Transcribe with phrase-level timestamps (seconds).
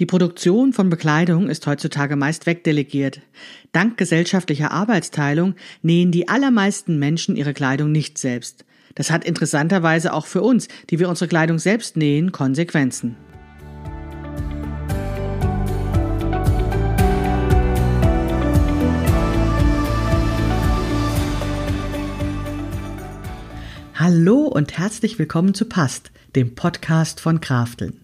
[0.00, 3.20] Die Produktion von Bekleidung ist heutzutage meist wegdelegiert.
[3.70, 8.64] Dank gesellschaftlicher Arbeitsteilung nähen die allermeisten Menschen ihre Kleidung nicht selbst.
[8.96, 13.16] Das hat interessanterweise auch für uns, die wir unsere Kleidung selbst nähen, Konsequenzen.
[23.94, 28.03] Hallo und herzlich willkommen zu Past, dem Podcast von Krafteln.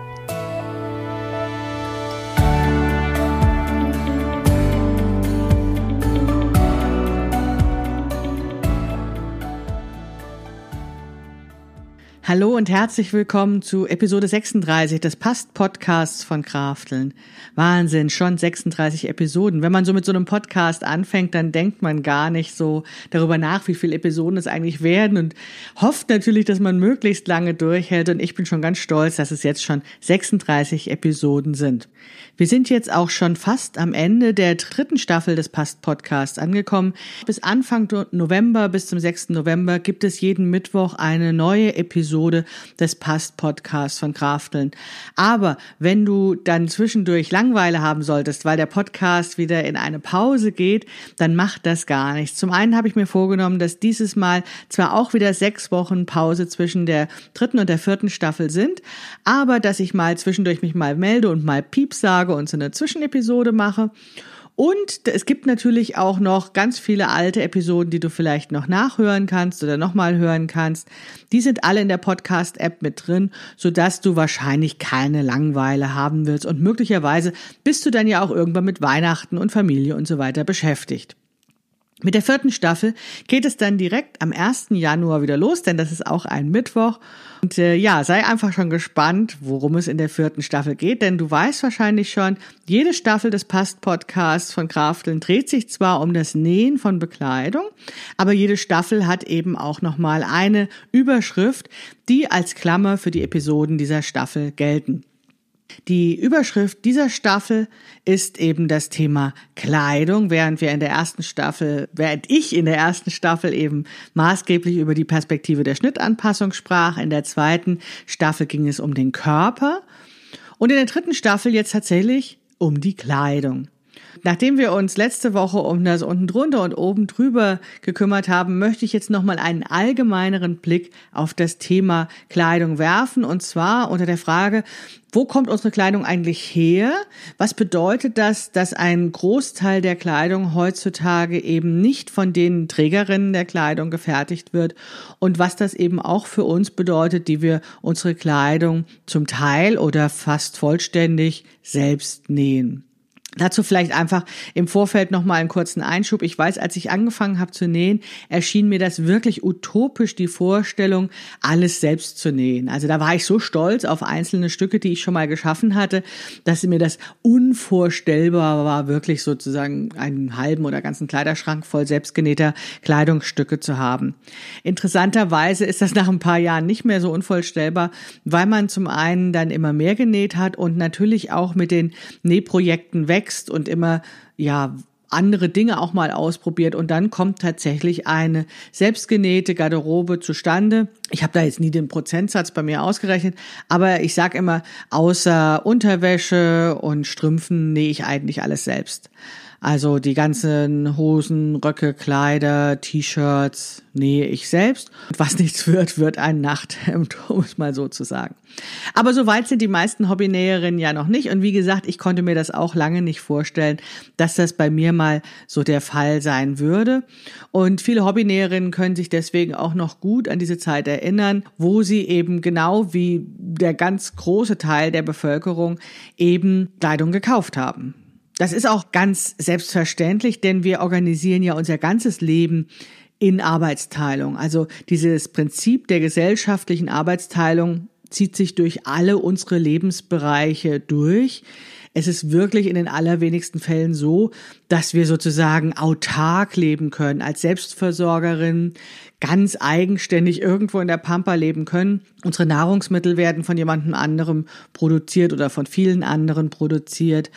[12.23, 17.15] Hallo und herzlich willkommen zu Episode 36 des Past-Podcasts von Krafteln.
[17.55, 19.63] Wahnsinn, schon 36 Episoden.
[19.63, 23.39] Wenn man so mit so einem Podcast anfängt, dann denkt man gar nicht so darüber
[23.39, 25.33] nach, wie viele Episoden es eigentlich werden und
[25.77, 28.07] hofft natürlich, dass man möglichst lange durchhält.
[28.07, 31.89] Und ich bin schon ganz stolz, dass es jetzt schon 36 Episoden sind.
[32.41, 36.95] Wir sind jetzt auch schon fast am Ende der dritten Staffel des Past-Podcasts angekommen.
[37.27, 39.29] Bis Anfang November, bis zum 6.
[39.29, 42.43] November gibt es jeden Mittwoch eine neue Episode
[42.79, 44.71] des Past-Podcasts von Krafteln.
[45.15, 50.51] Aber wenn du dann zwischendurch Langweile haben solltest, weil der Podcast wieder in eine Pause
[50.51, 50.87] geht,
[51.19, 52.39] dann macht das gar nichts.
[52.39, 56.47] Zum einen habe ich mir vorgenommen, dass dieses Mal zwar auch wieder sechs Wochen Pause
[56.47, 58.81] zwischen der dritten und der vierten Staffel sind,
[59.25, 62.71] aber dass ich mal zwischendurch mich mal melde und mal Pieps sage und so eine
[62.71, 63.91] Zwischenepisode mache.
[64.55, 69.25] Und es gibt natürlich auch noch ganz viele alte Episoden, die du vielleicht noch nachhören
[69.25, 70.87] kannst oder nochmal hören kannst.
[71.31, 76.45] Die sind alle in der Podcast-App mit drin, sodass du wahrscheinlich keine Langweile haben willst.
[76.45, 77.33] Und möglicherweise
[77.63, 81.15] bist du dann ja auch irgendwann mit Weihnachten und Familie und so weiter beschäftigt.
[82.03, 82.95] Mit der vierten Staffel
[83.27, 84.67] geht es dann direkt am 1.
[84.71, 86.99] Januar wieder los, denn das ist auch ein Mittwoch.
[87.43, 91.17] Und äh, ja, sei einfach schon gespannt, worum es in der vierten Staffel geht, denn
[91.17, 96.35] du weißt wahrscheinlich schon, jede Staffel des Past-Podcasts von Krafteln dreht sich zwar um das
[96.35, 97.65] Nähen von Bekleidung,
[98.17, 101.69] aber jede Staffel hat eben auch nochmal eine Überschrift,
[102.09, 105.03] die als Klammer für die Episoden dieser Staffel gelten.
[105.87, 107.67] Die Überschrift dieser Staffel
[108.05, 112.77] ist eben das Thema Kleidung, während wir in der ersten Staffel, während ich in der
[112.77, 116.97] ersten Staffel eben maßgeblich über die Perspektive der Schnittanpassung sprach.
[116.97, 119.81] In der zweiten Staffel ging es um den Körper
[120.57, 123.67] und in der dritten Staffel jetzt tatsächlich um die Kleidung.
[124.23, 128.85] Nachdem wir uns letzte Woche um das unten drunter und oben drüber gekümmert haben, möchte
[128.85, 134.17] ich jetzt nochmal einen allgemeineren Blick auf das Thema Kleidung werfen und zwar unter der
[134.17, 134.63] Frage,
[135.13, 136.93] wo kommt unsere Kleidung eigentlich her?
[137.37, 143.45] Was bedeutet das, dass ein Großteil der Kleidung heutzutage eben nicht von den Trägerinnen der
[143.45, 144.73] Kleidung gefertigt wird
[145.19, 150.09] und was das eben auch für uns bedeutet, die wir unsere Kleidung zum Teil oder
[150.09, 152.85] fast vollständig selbst nähen?
[153.37, 156.21] Dazu vielleicht einfach im Vorfeld nochmal einen kurzen Einschub.
[156.21, 161.09] Ich weiß, als ich angefangen habe zu nähen, erschien mir das wirklich utopisch, die Vorstellung,
[161.39, 162.67] alles selbst zu nähen.
[162.67, 166.03] Also da war ich so stolz auf einzelne Stücke, die ich schon mal geschaffen hatte,
[166.43, 173.61] dass mir das unvorstellbar war, wirklich sozusagen einen halben oder ganzen Kleiderschrank voll selbstgenähter Kleidungsstücke
[173.61, 174.13] zu haben.
[174.63, 177.91] Interessanterweise ist das nach ein paar Jahren nicht mehr so unvorstellbar,
[178.25, 181.93] weil man zum einen dann immer mehr genäht hat und natürlich auch mit den
[182.23, 184.01] Nähprojekten weg wächst und immer,
[184.37, 184.75] ja,
[185.09, 190.87] andere Dinge auch mal ausprobiert und dann kommt tatsächlich eine selbstgenähte Garderobe zustande.
[191.09, 193.35] Ich habe da jetzt nie den Prozentsatz bei mir ausgerechnet,
[193.67, 199.09] aber ich sage immer, außer Unterwäsche und Strümpfen nähe ich eigentlich alles selbst.
[199.63, 204.89] Also die ganzen Hosen, Röcke, Kleider, T-Shirts nähe ich selbst.
[205.09, 208.33] Und was nichts wird, wird ein Nachthemd, um es mal so zu sagen.
[208.95, 211.29] Aber so weit sind die meisten Hobbynäherinnen ja noch nicht.
[211.29, 213.77] Und wie gesagt, ich konnte mir das auch lange nicht vorstellen,
[214.17, 217.03] dass das bei mir mal so der Fall sein würde.
[217.51, 222.07] Und viele Hobbynäherinnen können sich deswegen auch noch gut an diese Zeit erinnern, wo sie
[222.07, 225.77] eben genau wie der ganz große Teil der Bevölkerung
[226.17, 227.93] eben Kleidung gekauft haben.
[228.41, 232.69] Das ist auch ganz selbstverständlich, denn wir organisieren ja unser ganzes Leben
[233.19, 234.35] in Arbeitsteilung.
[234.35, 241.43] Also dieses Prinzip der gesellschaftlichen Arbeitsteilung zieht sich durch alle unsere Lebensbereiche durch.
[241.93, 244.31] es ist wirklich in den allerwenigsten Fällen so,
[244.69, 248.73] dass wir sozusagen autark leben können, als Selbstversorgerin
[249.19, 252.01] ganz eigenständig irgendwo in der Pampa leben können.
[252.23, 257.29] Unsere Nahrungsmittel werden von jemandem anderem produziert oder von vielen anderen produziert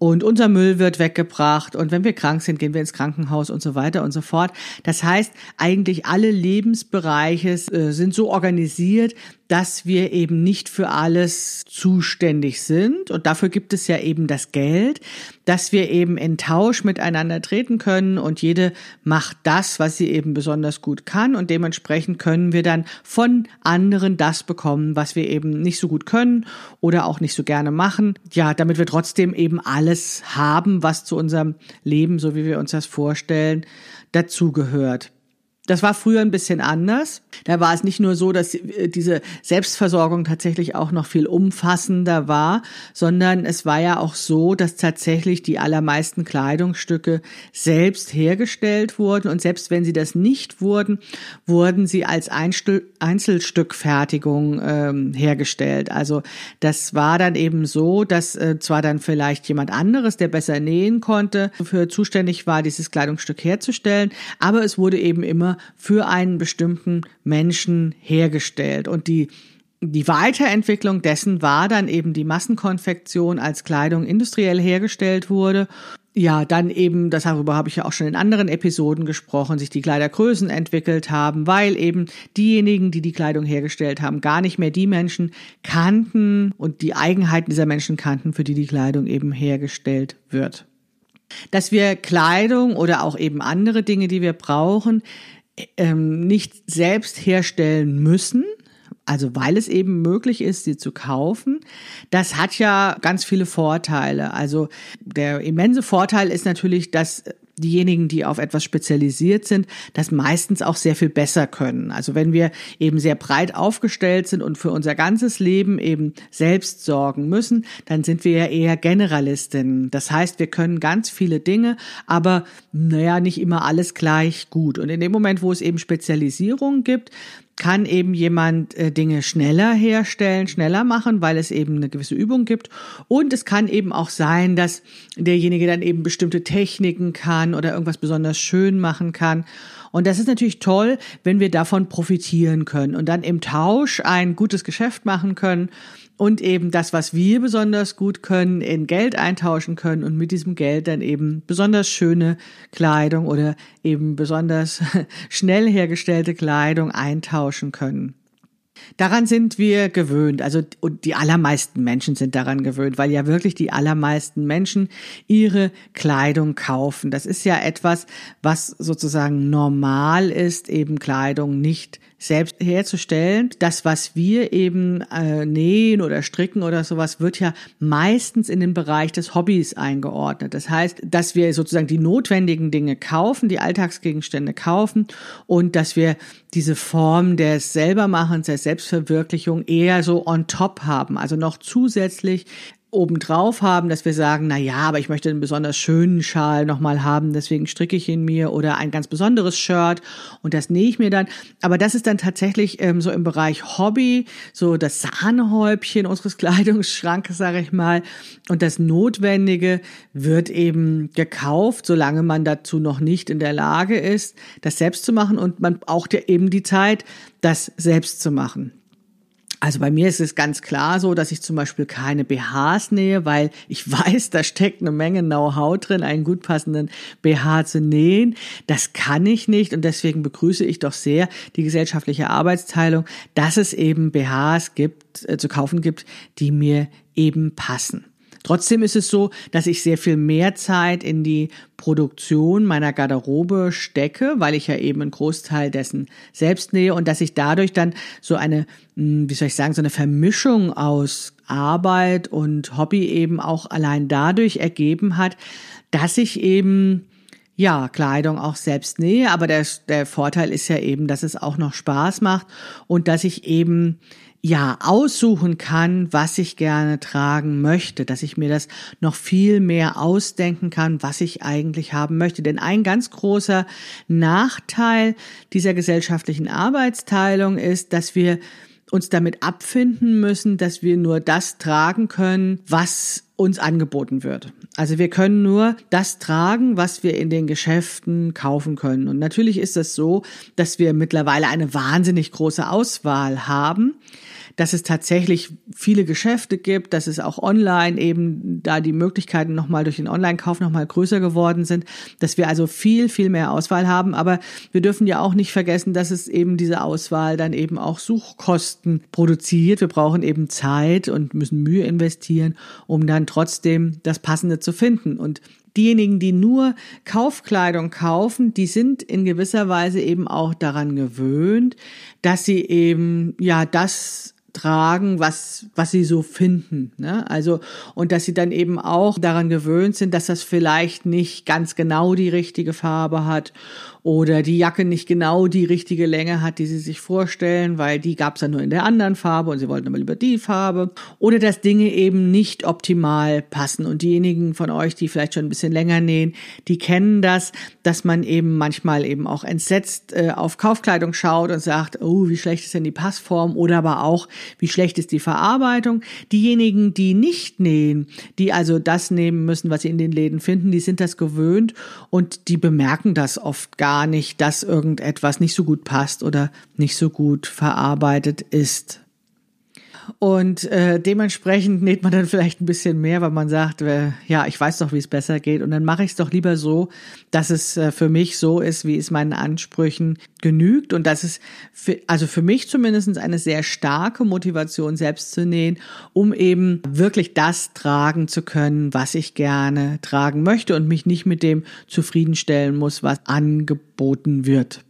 [0.00, 3.60] und unser Müll wird weggebracht und wenn wir krank sind, gehen wir ins Krankenhaus und
[3.60, 4.50] so weiter und so fort.
[4.82, 9.14] Das heißt, eigentlich alle Lebensbereiche äh, sind so organisiert,
[9.50, 13.10] dass wir eben nicht für alles zuständig sind.
[13.10, 15.00] Und dafür gibt es ja eben das Geld,
[15.44, 20.34] dass wir eben in Tausch miteinander treten können und jede macht das, was sie eben
[20.34, 21.34] besonders gut kann.
[21.34, 26.06] Und dementsprechend können wir dann von anderen das bekommen, was wir eben nicht so gut
[26.06, 26.46] können
[26.80, 28.14] oder auch nicht so gerne machen.
[28.30, 32.70] Ja, damit wir trotzdem eben alles haben, was zu unserem Leben, so wie wir uns
[32.70, 33.66] das vorstellen,
[34.12, 35.10] dazugehört.
[35.70, 37.22] Das war früher ein bisschen anders.
[37.44, 42.26] Da war es nicht nur so, dass äh, diese Selbstversorgung tatsächlich auch noch viel umfassender
[42.26, 42.62] war,
[42.92, 47.22] sondern es war ja auch so, dass tatsächlich die allermeisten Kleidungsstücke
[47.52, 50.98] selbst hergestellt wurden und selbst wenn sie das nicht wurden,
[51.46, 55.92] wurden sie als Einzelstückfertigung ähm, hergestellt.
[55.92, 56.24] Also
[56.58, 61.00] das war dann eben so, dass äh, zwar dann vielleicht jemand anderes, der besser nähen
[61.00, 67.02] konnte, für zuständig war, dieses Kleidungsstück herzustellen, aber es wurde eben immer für einen bestimmten
[67.24, 68.88] Menschen hergestellt.
[68.88, 69.28] Und die
[69.82, 75.68] die Weiterentwicklung dessen war dann eben die Massenkonfektion, als Kleidung industriell hergestellt wurde.
[76.12, 79.70] Ja, dann eben, das darüber habe ich ja auch schon in anderen Episoden gesprochen, sich
[79.70, 82.06] die Kleidergrößen entwickelt haben, weil eben
[82.36, 85.30] diejenigen, die die Kleidung hergestellt haben, gar nicht mehr die Menschen
[85.62, 90.66] kannten und die Eigenheiten dieser Menschen kannten, für die die Kleidung eben hergestellt wird.
[91.52, 95.02] Dass wir Kleidung oder auch eben andere Dinge, die wir brauchen,
[95.76, 98.44] ähm, nicht selbst herstellen müssen,
[99.04, 101.60] also weil es eben möglich ist, sie zu kaufen,
[102.10, 104.34] das hat ja ganz viele Vorteile.
[104.34, 104.68] Also
[105.00, 107.24] der immense Vorteil ist natürlich, dass
[107.60, 111.90] diejenigen, die auf etwas spezialisiert sind, das meistens auch sehr viel besser können.
[111.90, 116.84] Also wenn wir eben sehr breit aufgestellt sind und für unser ganzes Leben eben selbst
[116.84, 119.90] sorgen müssen, dann sind wir ja eher Generalistinnen.
[119.90, 121.76] Das heißt, wir können ganz viele Dinge,
[122.06, 124.78] aber naja, nicht immer alles gleich gut.
[124.78, 127.10] Und in dem Moment, wo es eben Spezialisierung gibt,
[127.60, 132.46] kann eben jemand äh, Dinge schneller herstellen, schneller machen, weil es eben eine gewisse Übung
[132.46, 132.70] gibt.
[133.06, 134.82] Und es kann eben auch sein, dass
[135.16, 139.44] derjenige dann eben bestimmte Techniken kann oder irgendwas besonders schön machen kann.
[139.92, 144.36] Und das ist natürlich toll, wenn wir davon profitieren können und dann im Tausch ein
[144.36, 145.68] gutes Geschäft machen können
[146.20, 150.54] und eben das, was wir besonders gut können, in Geld eintauschen können und mit diesem
[150.54, 152.36] Geld dann eben besonders schöne
[152.72, 154.82] Kleidung oder eben besonders
[155.30, 158.16] schnell hergestellte Kleidung eintauschen können.
[158.98, 163.54] Daran sind wir gewöhnt, also und die allermeisten Menschen sind daran gewöhnt, weil ja wirklich
[163.54, 164.90] die allermeisten Menschen
[165.26, 167.10] ihre Kleidung kaufen.
[167.10, 168.04] Das ist ja etwas,
[168.42, 173.50] was sozusagen normal ist, eben Kleidung nicht selbst herzustellen.
[173.58, 178.74] Das, was wir eben äh, nähen oder stricken oder sowas, wird ja meistens in den
[178.74, 180.52] Bereich des Hobbys eingeordnet.
[180.52, 185.06] Das heißt, dass wir sozusagen die notwendigen Dinge kaufen, die Alltagsgegenstände kaufen
[185.46, 186.16] und dass wir
[186.52, 192.44] diese Form des Selbermachens, der Selbstverwirklichung eher so on top haben, also noch zusätzlich
[192.90, 197.04] obendrauf haben, dass wir sagen, na ja, aber ich möchte einen besonders schönen Schal nochmal
[197.04, 200.02] haben, deswegen stricke ich ihn mir oder ein ganz besonderes Shirt
[200.42, 201.28] und das nähe ich mir dann.
[201.62, 207.38] Aber das ist dann tatsächlich ähm, so im Bereich Hobby, so das Sahnehäubchen unseres Kleidungsschrankes,
[207.38, 208.02] sage ich mal.
[208.48, 209.80] Und das Notwendige
[210.12, 215.12] wird eben gekauft, solange man dazu noch nicht in der Lage ist, das selbst zu
[215.12, 215.38] machen.
[215.38, 217.04] Und man braucht ja eben die Zeit,
[217.40, 218.72] das selbst zu machen.
[219.62, 223.26] Also bei mir ist es ganz klar so, dass ich zum Beispiel keine BHs nähe,
[223.26, 226.90] weil ich weiß, da steckt eine Menge Know-how drin, einen gut passenden
[227.20, 228.36] BH zu nähen.
[228.66, 233.74] Das kann ich nicht und deswegen begrüße ich doch sehr die gesellschaftliche Arbeitsteilung, dass es
[233.74, 236.06] eben BHs gibt, äh, zu kaufen gibt,
[236.38, 238.09] die mir eben passen.
[238.42, 243.70] Trotzdem ist es so, dass ich sehr viel mehr Zeit in die Produktion meiner Garderobe
[243.72, 247.94] stecke, weil ich ja eben einen Großteil dessen selbst nähe und dass ich dadurch dann
[248.20, 248.66] so eine,
[248.96, 254.08] hm, wie soll ich sagen, so eine Vermischung aus Arbeit und Hobby eben auch allein
[254.08, 255.36] dadurch ergeben hat,
[255.90, 257.06] dass ich eben
[257.56, 261.58] ja, Kleidung auch selbst nähe, aber der, der Vorteil ist ja eben, dass es auch
[261.58, 262.46] noch Spaß macht
[262.86, 263.98] und dass ich eben
[264.42, 268.68] ja aussuchen kann, was ich gerne tragen möchte, dass ich mir das
[269.00, 272.42] noch viel mehr ausdenken kann, was ich eigentlich haben möchte.
[272.42, 273.66] Denn ein ganz großer
[274.08, 275.14] Nachteil
[275.52, 278.38] dieser gesellschaftlichen Arbeitsteilung ist, dass wir
[278.90, 284.52] uns damit abfinden müssen, dass wir nur das tragen können, was uns angeboten wird.
[284.76, 289.06] Also wir können nur das tragen, was wir in den Geschäften kaufen können.
[289.06, 290.22] Und natürlich ist es so,
[290.56, 293.94] dass wir mittlerweile eine wahnsinnig große Auswahl haben
[294.56, 299.84] dass es tatsächlich viele Geschäfte gibt, dass es auch online eben da die Möglichkeiten nochmal
[299.84, 301.84] durch den Online-Kauf nochmal größer geworden sind,
[302.18, 304.14] dass wir also viel, viel mehr Auswahl haben.
[304.14, 304.40] Aber
[304.72, 309.02] wir dürfen ja auch nicht vergessen, dass es eben diese Auswahl dann eben auch Suchkosten
[309.12, 309.80] produziert.
[309.80, 315.16] Wir brauchen eben Zeit und müssen Mühe investieren, um dann trotzdem das Passende zu finden.
[315.16, 315.40] Und
[315.76, 316.74] diejenigen, die nur
[317.04, 321.76] Kaufkleidung kaufen, die sind in gewisser Weise eben auch daran gewöhnt,
[322.22, 326.92] dass sie eben ja das tragen, was, was sie so finden.
[326.96, 327.28] Ne?
[327.30, 327.60] Also,
[327.94, 332.14] und dass sie dann eben auch daran gewöhnt sind, dass das vielleicht nicht ganz genau
[332.14, 333.52] die richtige Farbe hat
[334.02, 338.16] oder die Jacke nicht genau die richtige Länge hat, die sie sich vorstellen, weil die
[338.16, 340.90] gab es ja nur in der anderen Farbe und sie wollten aber lieber die Farbe.
[341.18, 343.84] Oder dass Dinge eben nicht optimal passen.
[343.84, 346.34] Und diejenigen von euch, die vielleicht schon ein bisschen länger nähen,
[346.68, 347.52] die kennen das,
[347.82, 352.38] dass man eben manchmal eben auch entsetzt äh, auf Kaufkleidung schaut und sagt, oh, wie
[352.38, 354.28] schlecht ist denn die Passform oder aber auch,
[354.58, 356.02] wie schlecht ist die Verarbeitung.
[356.32, 358.06] Diejenigen, die nicht nähen,
[358.38, 361.74] die also das nehmen müssen, was sie in den Läden finden, die sind das gewöhnt
[362.10, 366.96] und die bemerken das oft gar nicht, dass irgendetwas nicht so gut passt oder nicht
[366.96, 369.00] so gut verarbeitet ist.
[370.18, 374.46] Und äh, dementsprechend näht man dann vielleicht ein bisschen mehr, weil man sagt, äh, ja,
[374.46, 375.62] ich weiß doch, wie es besser geht.
[375.62, 376.88] Und dann mache ich es doch lieber so,
[377.30, 380.92] dass es äh, für mich so ist, wie es meinen Ansprüchen genügt.
[380.92, 381.40] Und das ist
[381.72, 385.78] für, also für mich zumindest eine sehr starke Motivation, selbst zu nähen,
[386.12, 391.26] um eben wirklich das tragen zu können, was ich gerne tragen möchte und mich nicht
[391.26, 394.84] mit dem zufriedenstellen muss, was angeboten wird.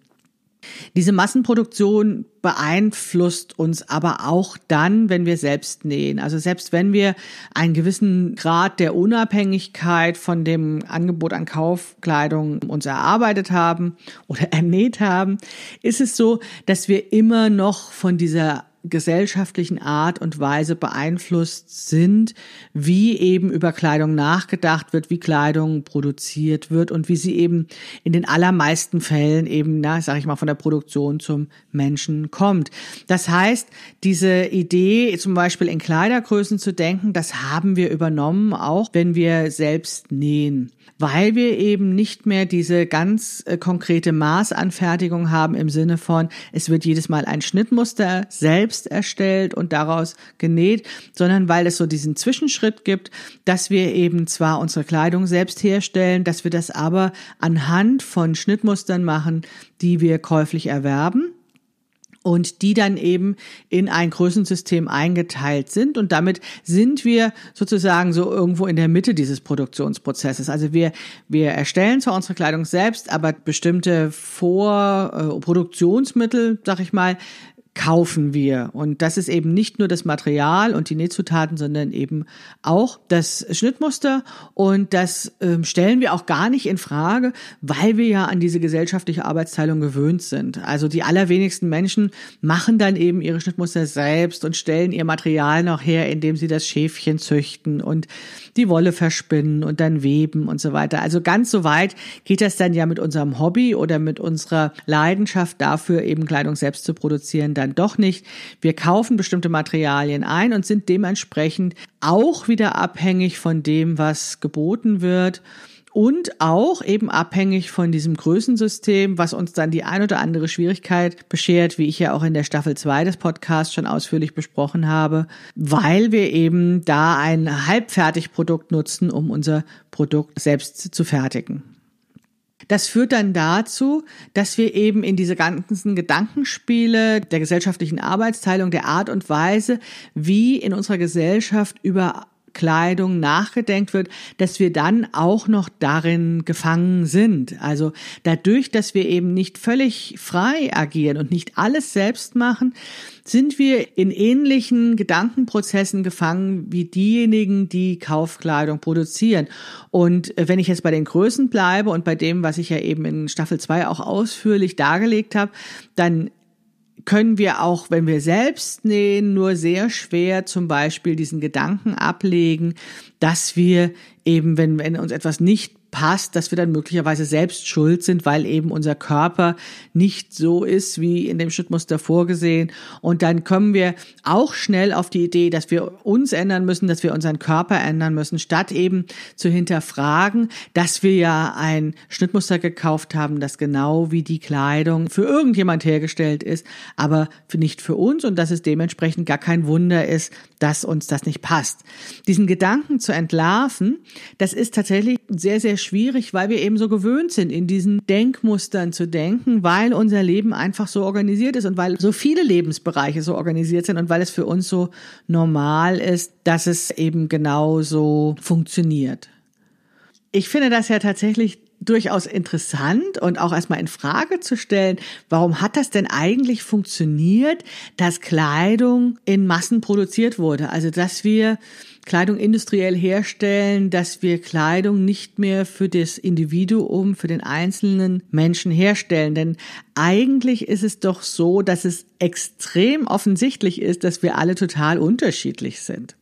[0.97, 6.19] Diese Massenproduktion beeinflusst uns aber auch dann, wenn wir selbst nähen.
[6.19, 7.14] Also selbst wenn wir
[7.55, 15.00] einen gewissen Grad der Unabhängigkeit von dem Angebot an Kaufkleidung uns erarbeitet haben oder ernäht
[15.00, 15.38] haben,
[15.83, 22.34] ist es so, dass wir immer noch von dieser gesellschaftlichen Art und Weise beeinflusst sind,
[22.72, 27.66] wie eben über Kleidung nachgedacht wird, wie Kleidung produziert wird und wie sie eben
[28.04, 32.70] in den allermeisten Fällen eben, na, sag ich mal, von der Produktion zum Menschen kommt.
[33.06, 33.68] Das heißt,
[34.02, 39.50] diese Idee, zum Beispiel in Kleidergrößen zu denken, das haben wir übernommen, auch wenn wir
[39.50, 45.99] selbst nähen weil wir eben nicht mehr diese ganz äh, konkrete Maßanfertigung haben im Sinne
[45.99, 51.78] von, es wird jedes Mal ein Schnittmuster selbst erstellt und daraus genäht, sondern weil es
[51.78, 53.11] so diesen Zwischenschritt gibt,
[53.45, 59.02] dass wir eben zwar unsere Kleidung selbst herstellen, dass wir das aber anhand von Schnittmustern
[59.02, 59.42] machen,
[59.80, 61.33] die wir käuflich erwerben
[62.23, 63.35] und die dann eben
[63.69, 65.97] in ein Größensystem eingeteilt sind.
[65.97, 70.50] Und damit sind wir sozusagen so irgendwo in der Mitte dieses Produktionsprozesses.
[70.50, 70.93] Also wir,
[71.29, 77.17] wir erstellen zwar unsere Kleidung selbst, aber bestimmte Vorproduktionsmittel, sag ich mal,
[77.75, 78.71] kaufen wir.
[78.73, 82.25] Und das ist eben nicht nur das Material und die Nähzutaten, sondern eben
[82.62, 84.25] auch das Schnittmuster.
[84.55, 88.59] Und das ähm, stellen wir auch gar nicht in Frage, weil wir ja an diese
[88.59, 90.62] gesellschaftliche Arbeitsteilung gewöhnt sind.
[90.62, 92.11] Also die allerwenigsten Menschen
[92.41, 96.67] machen dann eben ihre Schnittmuster selbst und stellen ihr Material noch her, indem sie das
[96.67, 98.09] Schäfchen züchten und
[98.57, 101.03] die Wolle verspinnen und dann weben und so weiter.
[101.03, 105.61] Also ganz so weit geht das dann ja mit unserem Hobby oder mit unserer Leidenschaft
[105.61, 108.27] dafür, eben Kleidung selbst zu produzieren dann doch nicht.
[108.61, 115.00] Wir kaufen bestimmte Materialien ein und sind dementsprechend auch wieder abhängig von dem, was geboten
[115.00, 115.43] wird
[115.93, 121.29] und auch eben abhängig von diesem Größensystem, was uns dann die ein oder andere Schwierigkeit
[121.29, 125.27] beschert, wie ich ja auch in der Staffel 2 des Podcasts schon ausführlich besprochen habe,
[125.57, 131.62] weil wir eben da ein Halbfertigprodukt nutzen, um unser Produkt selbst zu fertigen.
[132.71, 138.85] Das führt dann dazu, dass wir eben in diese ganzen Gedankenspiele der gesellschaftlichen Arbeitsteilung, der
[138.85, 139.81] Art und Weise,
[140.15, 147.07] wie in unserer Gesellschaft über Kleidung nachgedenkt wird, dass wir dann auch noch darin gefangen
[147.07, 147.61] sind.
[147.61, 147.92] Also
[148.23, 152.75] dadurch, dass wir eben nicht völlig frei agieren und nicht alles selbst machen,
[153.25, 159.47] sind wir in ähnlichen Gedankenprozessen gefangen wie diejenigen, die Kaufkleidung produzieren.
[159.90, 163.04] Und wenn ich jetzt bei den Größen bleibe und bei dem, was ich ja eben
[163.04, 165.52] in Staffel 2 auch ausführlich dargelegt habe,
[165.95, 166.30] dann
[167.04, 172.75] können wir auch, wenn wir selbst nähen, nur sehr schwer zum Beispiel diesen Gedanken ablegen,
[173.19, 173.92] dass wir
[174.25, 178.47] eben, wenn, wenn uns etwas nicht passt, dass wir dann möglicherweise selbst schuld sind, weil
[178.47, 179.56] eben unser Körper
[179.92, 182.73] nicht so ist, wie in dem Schnittmuster vorgesehen.
[183.00, 187.02] Und dann kommen wir auch schnell auf die Idee, dass wir uns ändern müssen, dass
[187.02, 189.06] wir unseren Körper ändern müssen, statt eben
[189.37, 195.25] zu hinterfragen, dass wir ja ein Schnittmuster gekauft haben, das genau wie die Kleidung für
[195.25, 196.66] irgendjemand hergestellt ist,
[196.97, 201.25] aber nicht für uns und dass es dementsprechend gar kein Wunder ist, dass uns das
[201.26, 201.80] nicht passt.
[202.26, 203.99] Diesen Gedanken zu entlarven,
[204.38, 208.92] das ist tatsächlich sehr, sehr schwierig, weil wir eben so gewöhnt sind, in diesen Denkmustern
[208.92, 213.34] zu denken, weil unser Leben einfach so organisiert ist und weil so viele Lebensbereiche so
[213.34, 214.90] organisiert sind und weil es für uns so
[215.26, 219.28] normal ist, dass es eben genau so funktioniert.
[220.32, 225.60] Ich finde das ja tatsächlich durchaus interessant und auch erstmal in Frage zu stellen, warum
[225.60, 227.64] hat das denn eigentlich funktioniert,
[227.96, 230.70] dass Kleidung in Massen produziert wurde?
[230.70, 231.58] Also, dass wir
[232.06, 238.72] Kleidung industriell herstellen, dass wir Kleidung nicht mehr für das Individuum, für den einzelnen Menschen
[238.72, 239.34] herstellen.
[239.34, 239.56] Denn
[239.94, 245.80] eigentlich ist es doch so, dass es extrem offensichtlich ist, dass wir alle total unterschiedlich
[245.80, 246.16] sind.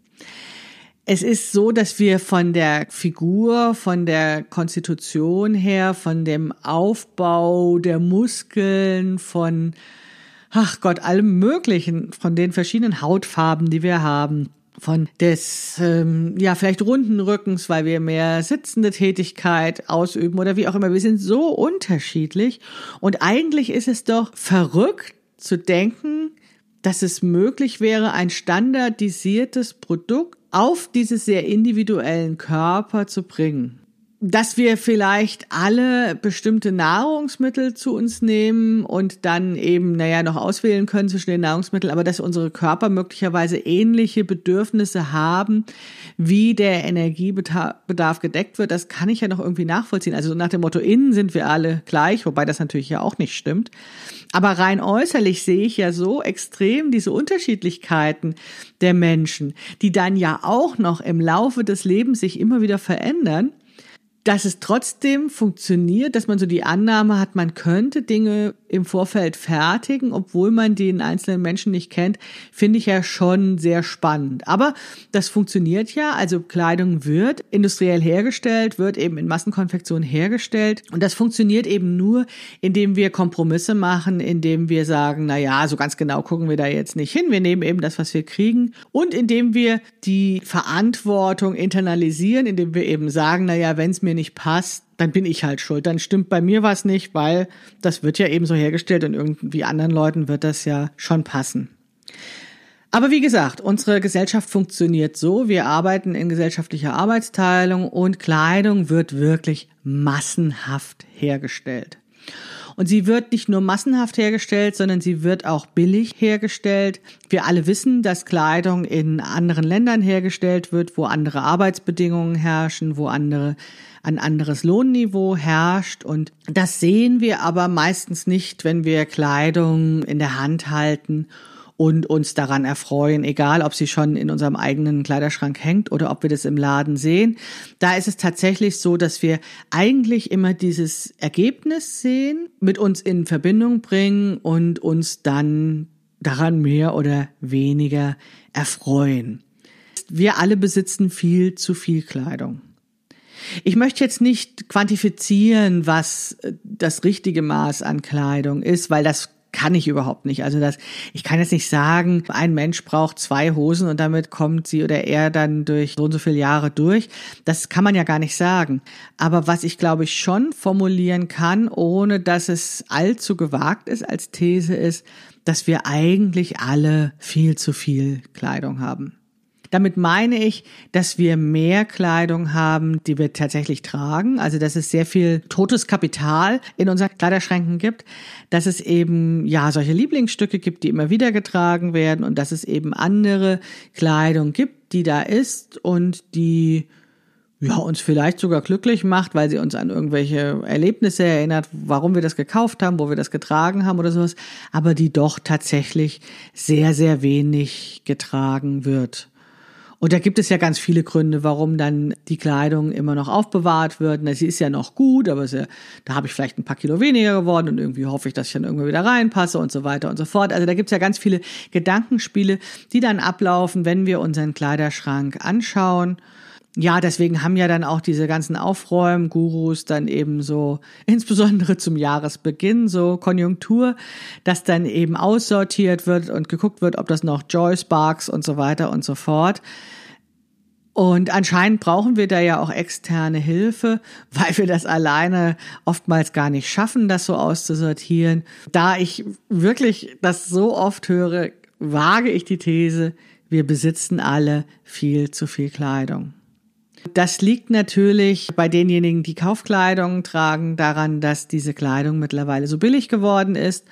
[1.10, 7.78] Es ist so, dass wir von der Figur, von der Konstitution her, von dem Aufbau
[7.78, 9.72] der Muskeln, von,
[10.50, 16.54] ach Gott, allem Möglichen, von den verschiedenen Hautfarben, die wir haben, von des, ähm, ja,
[16.54, 20.92] vielleicht runden Rückens, weil wir mehr sitzende Tätigkeit ausüben oder wie auch immer.
[20.92, 22.60] Wir sind so unterschiedlich.
[23.00, 26.32] Und eigentlich ist es doch verrückt zu denken,
[26.82, 33.77] dass es möglich wäre, ein standardisiertes Produkt auf diese sehr individuellen Körper zu bringen
[34.20, 40.87] dass wir vielleicht alle bestimmte Nahrungsmittel zu uns nehmen und dann eben, naja, noch auswählen
[40.87, 45.64] können zwischen den Nahrungsmitteln, aber dass unsere Körper möglicherweise ähnliche Bedürfnisse haben,
[46.16, 50.14] wie der Energiebedarf gedeckt wird, das kann ich ja noch irgendwie nachvollziehen.
[50.14, 53.37] Also nach dem Motto, innen sind wir alle gleich, wobei das natürlich ja auch nicht
[53.37, 53.70] stimmt.
[54.32, 58.34] Aber rein äußerlich sehe ich ja so extrem diese Unterschiedlichkeiten
[58.80, 63.52] der Menschen, die dann ja auch noch im Laufe des Lebens sich immer wieder verändern
[64.28, 69.37] dass es trotzdem funktioniert, dass man so die Annahme hat, man könnte Dinge im Vorfeld
[69.37, 72.18] fertigen, obwohl man den einzelnen Menschen nicht kennt,
[72.52, 74.47] finde ich ja schon sehr spannend.
[74.47, 74.75] Aber
[75.12, 80.82] das funktioniert ja, also Kleidung wird industriell hergestellt, wird eben in Massenkonfektion hergestellt.
[80.93, 82.26] Und das funktioniert eben nur,
[82.60, 86.67] indem wir Kompromisse machen, indem wir sagen, na ja, so ganz genau gucken wir da
[86.67, 88.75] jetzt nicht hin, wir nehmen eben das, was wir kriegen.
[88.93, 94.18] Und indem wir die Verantwortung internalisieren, indem wir eben sagen, na ja, wenn es mir
[94.19, 95.87] nicht passt, dann bin ich halt schuld.
[95.87, 97.49] Dann stimmt bei mir was nicht, weil
[97.81, 101.71] das wird ja eben so hergestellt und irgendwie anderen Leuten wird das ja schon passen.
[102.91, 105.49] Aber wie gesagt, unsere Gesellschaft funktioniert so.
[105.49, 111.99] Wir arbeiten in gesellschaftlicher Arbeitsteilung und Kleidung wird wirklich massenhaft hergestellt.
[112.76, 117.00] Und sie wird nicht nur massenhaft hergestellt, sondern sie wird auch billig hergestellt.
[117.28, 123.09] Wir alle wissen, dass Kleidung in anderen Ländern hergestellt wird, wo andere Arbeitsbedingungen herrschen, wo
[123.09, 123.57] andere
[124.08, 126.02] ein anderes Lohnniveau herrscht.
[126.02, 131.26] Und das sehen wir aber meistens nicht, wenn wir Kleidung in der Hand halten
[131.76, 136.23] und uns daran erfreuen, egal ob sie schon in unserem eigenen Kleiderschrank hängt oder ob
[136.23, 137.36] wir das im Laden sehen.
[137.78, 139.38] Da ist es tatsächlich so, dass wir
[139.71, 145.86] eigentlich immer dieses Ergebnis sehen, mit uns in Verbindung bringen und uns dann
[146.18, 148.16] daran mehr oder weniger
[148.54, 149.44] erfreuen.
[150.08, 152.62] Wir alle besitzen viel zu viel Kleidung.
[153.64, 159.30] Ich möchte jetzt nicht quantifizieren, was äh, das richtige Maß an Kleidung ist, weil das
[159.52, 160.44] kann ich überhaupt nicht.
[160.44, 160.78] Also das,
[161.12, 165.04] ich kann jetzt nicht sagen, ein Mensch braucht zwei Hosen und damit kommt sie oder
[165.04, 167.08] er dann durch so und so viele Jahre durch.
[167.44, 168.82] Das kann man ja gar nicht sagen.
[169.16, 174.30] Aber was ich glaube ich schon formulieren kann, ohne dass es allzu gewagt ist als
[174.30, 175.04] These ist,
[175.44, 179.18] dass wir eigentlich alle viel zu viel Kleidung haben.
[179.71, 184.39] Damit meine ich, dass wir mehr Kleidung haben, die wir tatsächlich tragen.
[184.39, 188.04] Also, dass es sehr viel totes Kapital in unseren Kleiderschränken gibt.
[188.50, 192.65] Dass es eben, ja, solche Lieblingsstücke gibt, die immer wieder getragen werden und dass es
[192.65, 193.61] eben andere
[193.95, 196.89] Kleidung gibt, die da ist und die
[197.61, 202.23] ja, uns vielleicht sogar glücklich macht, weil sie uns an irgendwelche Erlebnisse erinnert, warum wir
[202.23, 204.37] das gekauft haben, wo wir das getragen haben oder sowas,
[204.71, 206.21] aber die doch tatsächlich
[206.54, 209.28] sehr, sehr wenig getragen wird.
[210.00, 213.99] Und da gibt es ja ganz viele Gründe, warum dann die Kleidung immer noch aufbewahrt
[213.99, 214.21] wird.
[214.23, 215.65] Na, sie ist ja noch gut, aber ja,
[216.04, 218.52] da habe ich vielleicht ein paar Kilo weniger geworden und irgendwie hoffe ich, dass ich
[218.52, 220.52] dann irgendwann wieder reinpasse und so weiter und so fort.
[220.52, 221.41] Also da gibt es ja ganz viele
[221.73, 222.61] Gedankenspiele,
[222.93, 226.19] die dann ablaufen, wenn wir unseren Kleiderschrank anschauen.
[226.80, 232.86] Ja, deswegen haben ja dann auch diese ganzen Aufräumgurus dann eben so, insbesondere zum Jahresbeginn,
[232.86, 233.97] so Konjunktur,
[234.45, 238.56] dass dann eben aussortiert wird und geguckt wird, ob das noch Joy Sparks und so
[238.56, 239.60] weiter und so fort.
[240.93, 246.49] Und anscheinend brauchen wir da ja auch externe Hilfe, weil wir das alleine oftmals gar
[246.49, 248.45] nicht schaffen, das so auszusortieren.
[248.71, 253.14] Da ich wirklich das so oft höre, wage ich die These,
[253.49, 256.34] wir besitzen alle viel zu viel Kleidung.
[257.14, 263.08] Das liegt natürlich bei denjenigen, die Kaufkleidung tragen, daran, dass diese Kleidung mittlerweile so billig
[263.08, 263.84] geworden ist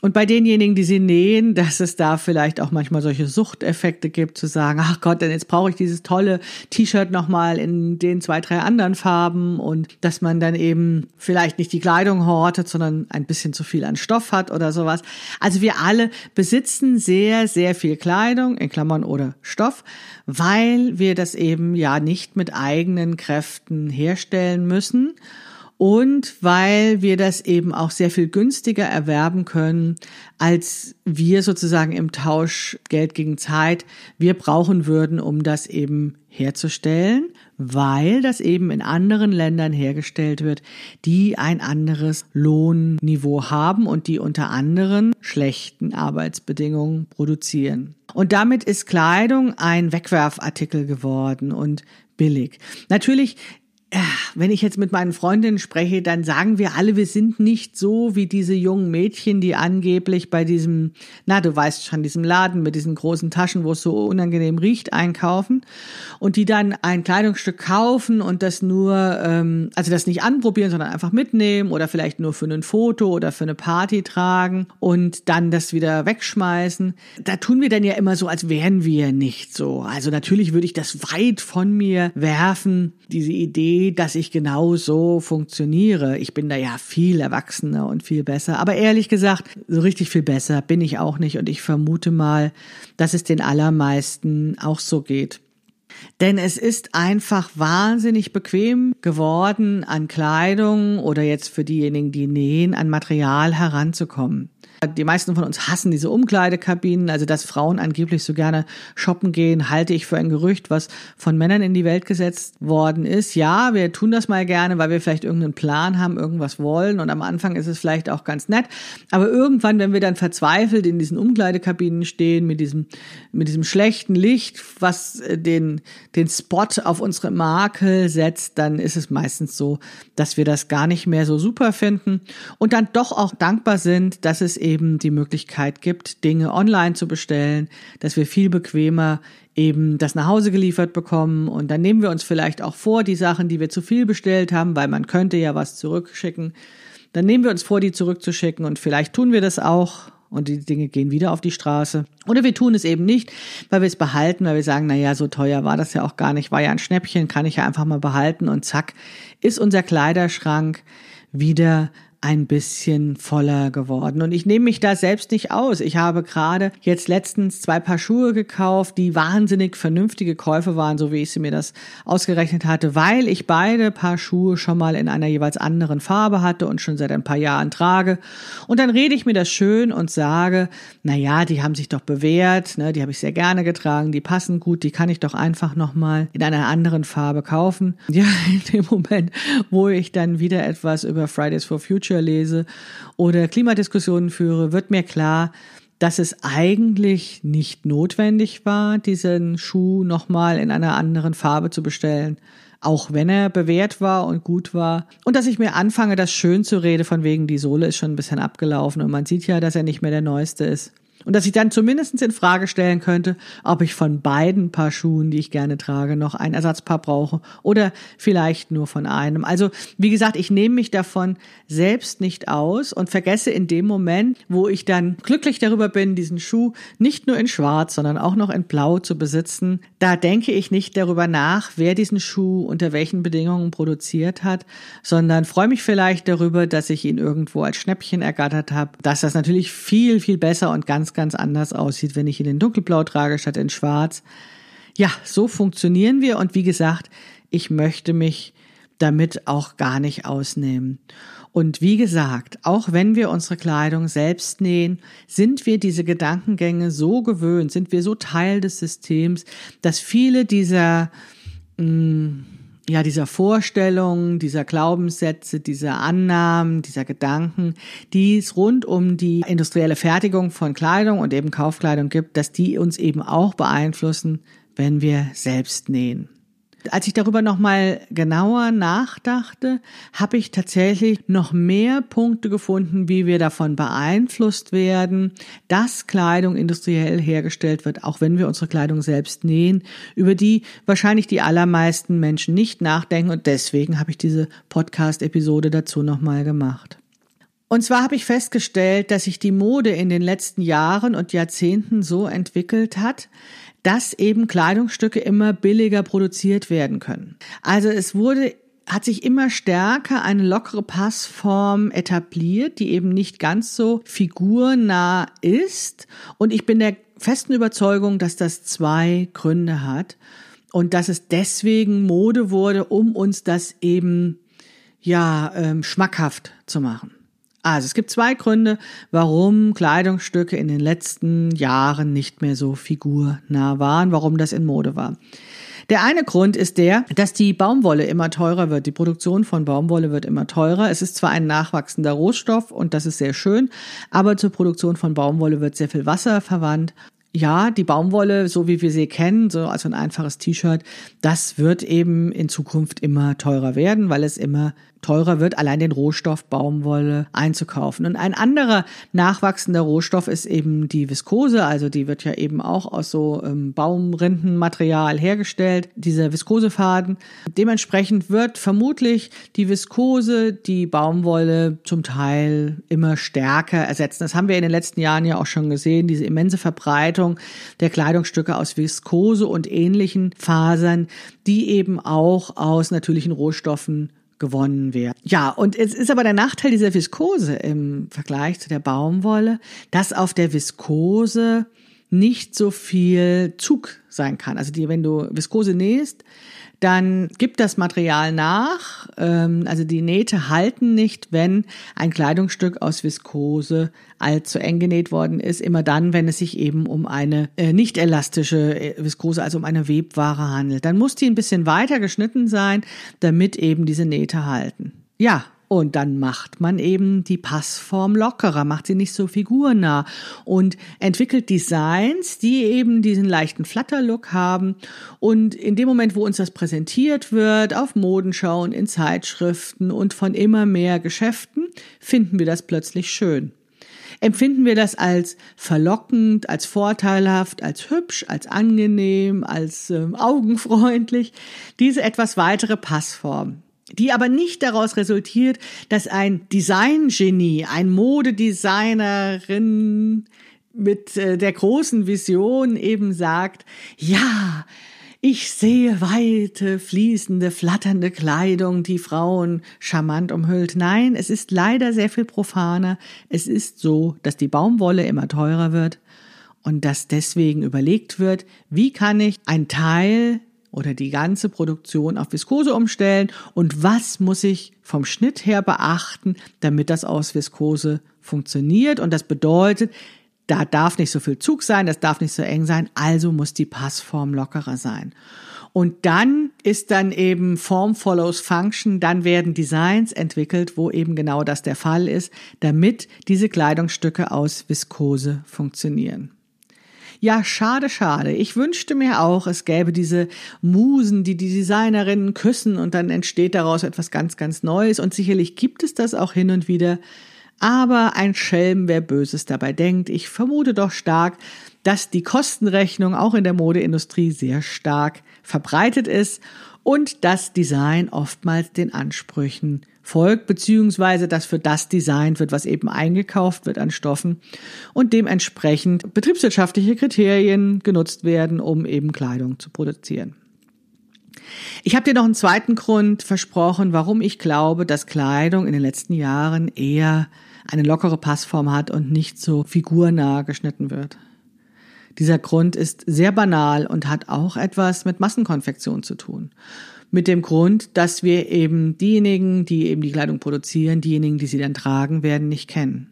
[0.00, 4.38] und bei denjenigen, die sie nähen, dass es da vielleicht auch manchmal solche Suchteffekte gibt,
[4.38, 6.38] zu sagen, ach Gott, denn jetzt brauche ich dieses tolle
[6.70, 11.72] T-Shirt nochmal in den zwei, drei anderen Farben und dass man dann eben vielleicht nicht
[11.72, 15.02] die Kleidung hortet, sondern ein bisschen zu viel an Stoff hat oder sowas.
[15.40, 19.82] Also wir alle besitzen sehr, sehr viel Kleidung, in Klammern oder Stoff,
[20.26, 25.14] weil wir das eben ja nicht mit eigenen Kräften herstellen müssen
[25.78, 29.94] und weil wir das eben auch sehr viel günstiger erwerben können,
[30.36, 33.86] als wir sozusagen im Tausch Geld gegen Zeit
[34.18, 40.62] wir brauchen würden, um das eben herzustellen, weil das eben in anderen Ländern hergestellt wird,
[41.04, 47.94] die ein anderes Lohnniveau haben und die unter anderen schlechten Arbeitsbedingungen produzieren.
[48.14, 51.82] Und damit ist Kleidung ein Wegwerfartikel geworden und
[52.16, 52.58] billig.
[52.88, 53.36] Natürlich
[54.34, 58.14] wenn ich jetzt mit meinen Freundinnen spreche, dann sagen wir alle, wir sind nicht so
[58.14, 60.92] wie diese jungen Mädchen, die angeblich bei diesem,
[61.24, 64.92] na, du weißt schon, diesem Laden mit diesen großen Taschen, wo es so unangenehm riecht,
[64.92, 65.62] einkaufen
[66.18, 70.90] und die dann ein Kleidungsstück kaufen und das nur, ähm, also das nicht anprobieren, sondern
[70.90, 75.50] einfach mitnehmen oder vielleicht nur für ein Foto oder für eine Party tragen und dann
[75.50, 76.94] das wieder wegschmeißen.
[77.24, 79.80] Da tun wir dann ja immer so, als wären wir nicht so.
[79.80, 85.20] Also natürlich würde ich das weit von mir werfen, diese Idee, dass ich genau so
[85.20, 86.18] funktioniere.
[86.18, 88.58] Ich bin da ja viel erwachsener und viel besser.
[88.58, 91.38] Aber ehrlich gesagt, so richtig viel besser bin ich auch nicht.
[91.38, 92.52] Und ich vermute mal,
[92.96, 95.40] dass es den allermeisten auch so geht.
[96.20, 102.74] Denn es ist einfach wahnsinnig bequem geworden, an Kleidung oder jetzt für diejenigen, die nähen,
[102.74, 104.50] an Material heranzukommen.
[104.96, 108.64] Die meisten von uns hassen diese Umkleidekabinen, also dass Frauen angeblich so gerne
[108.94, 110.86] shoppen gehen, halte ich für ein Gerücht, was
[111.16, 113.34] von Männern in die Welt gesetzt worden ist.
[113.34, 117.10] Ja, wir tun das mal gerne, weil wir vielleicht irgendeinen Plan haben, irgendwas wollen und
[117.10, 118.66] am Anfang ist es vielleicht auch ganz nett,
[119.10, 122.86] aber irgendwann, wenn wir dann verzweifelt in diesen Umkleidekabinen stehen mit diesem
[123.32, 125.80] mit diesem schlechten Licht, was äh, den
[126.14, 129.80] den Spot auf unsere Marke setzt, dann ist es meistens so,
[130.14, 132.20] dass wir das gar nicht mehr so super finden
[132.58, 137.08] und dann doch auch dankbar sind, dass es eben die Möglichkeit gibt, Dinge online zu
[137.08, 137.68] bestellen,
[138.00, 139.20] dass wir viel bequemer
[139.54, 141.48] eben das nach Hause geliefert bekommen.
[141.48, 144.52] Und dann nehmen wir uns vielleicht auch vor, die Sachen, die wir zu viel bestellt
[144.52, 146.52] haben, weil man könnte ja was zurückschicken,
[147.12, 150.12] dann nehmen wir uns vor, die zurückzuschicken und vielleicht tun wir das auch.
[150.30, 152.04] Und die Dinge gehen wieder auf die Straße.
[152.26, 153.32] Oder wir tun es eben nicht,
[153.70, 156.18] weil wir es behalten, weil wir sagen, na ja, so teuer war das ja auch
[156.18, 158.50] gar nicht, war ja ein Schnäppchen, kann ich ja einfach mal behalten.
[158.50, 158.92] Und zack,
[159.40, 160.82] ist unser Kleiderschrank
[161.32, 164.22] wieder ein bisschen voller geworden.
[164.22, 165.78] Und ich nehme mich da selbst nicht aus.
[165.78, 171.12] Ich habe gerade jetzt letztens zwei Paar Schuhe gekauft, die wahnsinnig vernünftige Käufe waren, so
[171.12, 175.08] wie ich sie mir das ausgerechnet hatte, weil ich beide Paar Schuhe schon mal in
[175.08, 178.18] einer jeweils anderen Farbe hatte und schon seit ein paar Jahren trage.
[178.66, 180.68] Und dann rede ich mir das schön und sage,
[181.04, 184.20] na ja, die haben sich doch bewährt, ne, die habe ich sehr gerne getragen, die
[184.20, 187.94] passen gut, die kann ich doch einfach nochmal in einer anderen Farbe kaufen.
[188.08, 189.30] Ja, in dem Moment,
[189.70, 192.64] wo ich dann wieder etwas über Fridays for Future Future lese
[193.16, 195.52] oder Klimadiskussionen führe, wird mir klar,
[195.98, 202.38] dass es eigentlich nicht notwendig war, diesen Schuh nochmal in einer anderen Farbe zu bestellen,
[202.80, 205.08] auch wenn er bewährt war und gut war.
[205.24, 208.12] Und dass ich mir anfange, das schön zu reden, von wegen die Sohle ist schon
[208.12, 210.92] ein bisschen abgelaufen und man sieht ja, dass er nicht mehr der neueste ist.
[211.24, 215.30] Und dass ich dann zumindest in Frage stellen könnte, ob ich von beiden Paar Schuhen,
[215.30, 219.44] die ich gerne trage, noch ein Ersatzpaar brauche oder vielleicht nur von einem.
[219.44, 224.38] Also, wie gesagt, ich nehme mich davon selbst nicht aus und vergesse in dem Moment,
[224.48, 228.50] wo ich dann glücklich darüber bin, diesen Schuh nicht nur in schwarz, sondern auch noch
[228.50, 233.22] in blau zu besitzen, da denke ich nicht darüber nach, wer diesen Schuh unter welchen
[233.22, 234.64] Bedingungen produziert hat,
[235.02, 239.34] sondern freue mich vielleicht darüber, dass ich ihn irgendwo als Schnäppchen ergattert habe, dass das
[239.34, 243.04] natürlich viel, viel besser und ganz ganz, ganz anders aussieht, wenn ich ihn in dunkelblau
[243.04, 244.22] trage statt in schwarz.
[244.96, 247.10] Ja, so funktionieren wir und wie gesagt,
[247.50, 248.54] ich möchte mich
[248.98, 250.98] damit auch gar nicht ausnehmen.
[251.52, 257.22] Und wie gesagt, auch wenn wir unsere Kleidung selbst nähen, sind wir diese Gedankengänge so
[257.22, 259.44] gewöhnt, sind wir so Teil des Systems,
[259.80, 261.10] dass viele dieser
[261.78, 262.44] mh,
[262.88, 267.74] ja, dieser Vorstellungen, dieser Glaubenssätze, dieser Annahmen, dieser Gedanken,
[268.12, 272.78] die es rund um die industrielle Fertigung von Kleidung und eben Kaufkleidung gibt, dass die
[272.78, 274.40] uns eben auch beeinflussen,
[274.74, 276.28] wenn wir selbst nähen.
[276.90, 279.80] Als ich darüber nochmal genauer nachdachte,
[280.12, 285.32] habe ich tatsächlich noch mehr Punkte gefunden, wie wir davon beeinflusst werden,
[285.66, 289.82] dass Kleidung industriell hergestellt wird, auch wenn wir unsere Kleidung selbst nähen,
[290.14, 296.04] über die wahrscheinlich die allermeisten Menschen nicht nachdenken und deswegen habe ich diese Podcast-Episode dazu
[296.04, 296.98] nochmal gemacht.
[297.70, 302.02] Und zwar habe ich festgestellt, dass sich die Mode in den letzten Jahren und Jahrzehnten
[302.02, 303.28] so entwickelt hat,
[303.82, 307.36] dass eben Kleidungsstücke immer billiger produziert werden können.
[307.62, 308.54] Also es wurde
[308.88, 316.06] hat sich immer stärker eine lockere Passform etabliert, die eben nicht ganz so figurnah ist.
[316.38, 320.16] Und ich bin der festen Überzeugung, dass das zwei Gründe hat
[320.72, 324.38] und dass es deswegen Mode wurde, um uns das eben
[325.00, 327.17] ja ähm, schmackhaft zu machen.
[327.74, 328.78] Also es gibt zwei Gründe,
[329.10, 334.96] warum Kleidungsstücke in den letzten Jahren nicht mehr so figurnah waren, warum das in Mode
[334.96, 335.16] war.
[335.88, 338.84] Der eine Grund ist der, dass die Baumwolle immer teurer wird.
[338.84, 340.90] Die Produktion von Baumwolle wird immer teurer.
[340.90, 343.70] Es ist zwar ein nachwachsender Rohstoff und das ist sehr schön,
[344.10, 346.92] aber zur Produktion von Baumwolle wird sehr viel Wasser verwandt
[347.34, 350.82] ja, die Baumwolle, so wie wir sie kennen, so als ein einfaches T-Shirt,
[351.20, 355.92] das wird eben in Zukunft immer teurer werden, weil es immer teurer wird, allein den
[355.92, 358.06] Rohstoff Baumwolle einzukaufen.
[358.06, 362.90] Und ein anderer nachwachsender Rohstoff ist eben die Viskose, also die wird ja eben auch
[362.90, 367.16] aus so ähm, Baumrindenmaterial hergestellt, dieser Viskosefaden.
[367.56, 374.24] Dementsprechend wird vermutlich die Viskose die Baumwolle zum Teil immer stärker ersetzen.
[374.24, 377.38] Das haben wir in den letzten Jahren ja auch schon gesehen, diese immense Verbreitung
[377.80, 381.08] der Kleidungsstücke aus Viskose und ähnlichen Fasern,
[381.46, 385.18] die eben auch aus natürlichen Rohstoffen gewonnen werden.
[385.24, 390.12] Ja, und es ist aber der Nachteil dieser Viskose im Vergleich zu der Baumwolle, dass
[390.12, 391.66] auf der Viskose
[392.10, 394.58] nicht so viel Zug sein kann.
[394.58, 396.24] Also die, wenn du Viskose nähst,
[396.80, 399.08] dann gibt das Material nach.
[399.16, 401.64] Ähm, also die Nähte halten nicht, wenn
[401.94, 405.60] ein Kleidungsstück aus Viskose allzu eng genäht worden ist.
[405.60, 409.64] Immer dann, wenn es sich eben um eine äh, nicht elastische äh, Viskose, also um
[409.64, 410.84] eine Webware handelt.
[410.84, 412.82] Dann muss die ein bisschen weiter geschnitten sein,
[413.20, 414.92] damit eben diese Nähte halten.
[415.18, 420.06] Ja, und dann macht man eben die Passform lockerer, macht sie nicht so figurnah
[420.44, 424.76] und entwickelt Designs, die eben diesen leichten Flutter-Look haben.
[425.20, 430.34] Und in dem Moment, wo uns das präsentiert wird, auf Modenschauen, in Zeitschriften und von
[430.34, 431.68] immer mehr Geschäften,
[432.00, 433.52] finden wir das plötzlich schön.
[434.20, 441.32] Empfinden wir das als verlockend, als vorteilhaft, als hübsch, als angenehm, als äh, augenfreundlich,
[441.78, 450.26] diese etwas weitere Passform die aber nicht daraus resultiert, dass ein Designgenie, ein Modedesignerin
[450.74, 453.64] mit äh, der großen Vision eben sagt,
[453.96, 454.64] ja,
[455.20, 460.76] ich sehe weite, fließende, flatternde Kleidung, die Frauen charmant umhüllt.
[460.76, 462.98] Nein, es ist leider sehr viel profaner.
[463.28, 465.98] Es ist so, dass die Baumwolle immer teurer wird
[466.62, 470.38] und dass deswegen überlegt wird, wie kann ich ein Teil
[470.78, 476.36] oder die ganze Produktion auf Viskose umstellen und was muss ich vom Schnitt her beachten,
[476.60, 479.92] damit das aus Viskose funktioniert und das bedeutet,
[480.46, 483.54] da darf nicht so viel Zug sein, das darf nicht so eng sein, also muss
[483.54, 485.12] die Passform lockerer sein.
[485.72, 491.44] Und dann ist dann eben Form follows Function, dann werden Designs entwickelt, wo eben genau
[491.44, 496.37] das der Fall ist, damit diese Kleidungsstücke aus Viskose funktionieren.
[497.20, 498.32] Ja, schade, schade.
[498.32, 500.28] Ich wünschte mir auch, es gäbe diese
[500.62, 505.00] Musen, die die Designerinnen küssen und dann entsteht daraus etwas ganz, ganz Neues.
[505.00, 507.00] Und sicherlich gibt es das auch hin und wieder.
[507.58, 510.10] Aber ein Schelm, wer Böses dabei denkt.
[510.10, 511.38] Ich vermute doch stark,
[511.82, 516.40] dass die Kostenrechnung auch in der Modeindustrie sehr stark verbreitet ist
[516.84, 522.88] und das Design oftmals den Ansprüchen folgt, beziehungsweise dass für das designt wird, was eben
[522.88, 524.40] eingekauft wird an Stoffen
[524.94, 530.34] und dementsprechend betriebswirtschaftliche Kriterien genutzt werden, um eben Kleidung zu produzieren.
[531.82, 535.82] Ich habe dir noch einen zweiten Grund versprochen, warum ich glaube, dass Kleidung in den
[535.82, 537.28] letzten Jahren eher
[537.70, 541.18] eine lockere Passform hat und nicht so figurnah geschnitten wird.
[542.18, 546.50] Dieser Grund ist sehr banal und hat auch etwas mit Massenkonfektion zu tun
[547.10, 551.58] mit dem Grund, dass wir eben diejenigen, die eben die Kleidung produzieren, diejenigen, die sie
[551.58, 553.10] dann tragen, werden nicht kennen.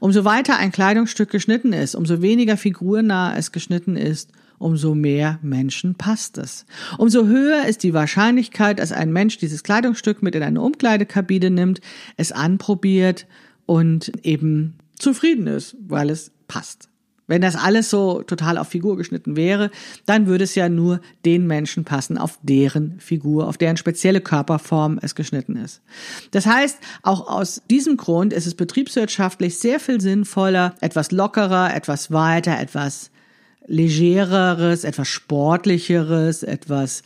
[0.00, 5.94] Umso weiter ein Kleidungsstück geschnitten ist, umso weniger figurnah es geschnitten ist, umso mehr Menschen
[5.94, 6.66] passt es.
[6.96, 11.80] Umso höher ist die Wahrscheinlichkeit, dass ein Mensch dieses Kleidungsstück mit in eine Umkleidekabine nimmt,
[12.16, 13.26] es anprobiert
[13.66, 16.88] und eben zufrieden ist, weil es passt.
[17.28, 19.70] Wenn das alles so total auf Figur geschnitten wäre,
[20.06, 24.98] dann würde es ja nur den Menschen passen, auf deren Figur, auf deren spezielle Körperform
[25.02, 25.82] es geschnitten ist.
[26.30, 32.10] Das heißt, auch aus diesem Grund ist es betriebswirtschaftlich sehr viel sinnvoller, etwas lockerer, etwas
[32.10, 33.10] weiter, etwas
[33.66, 37.02] legereres, etwas sportlicheres, etwas,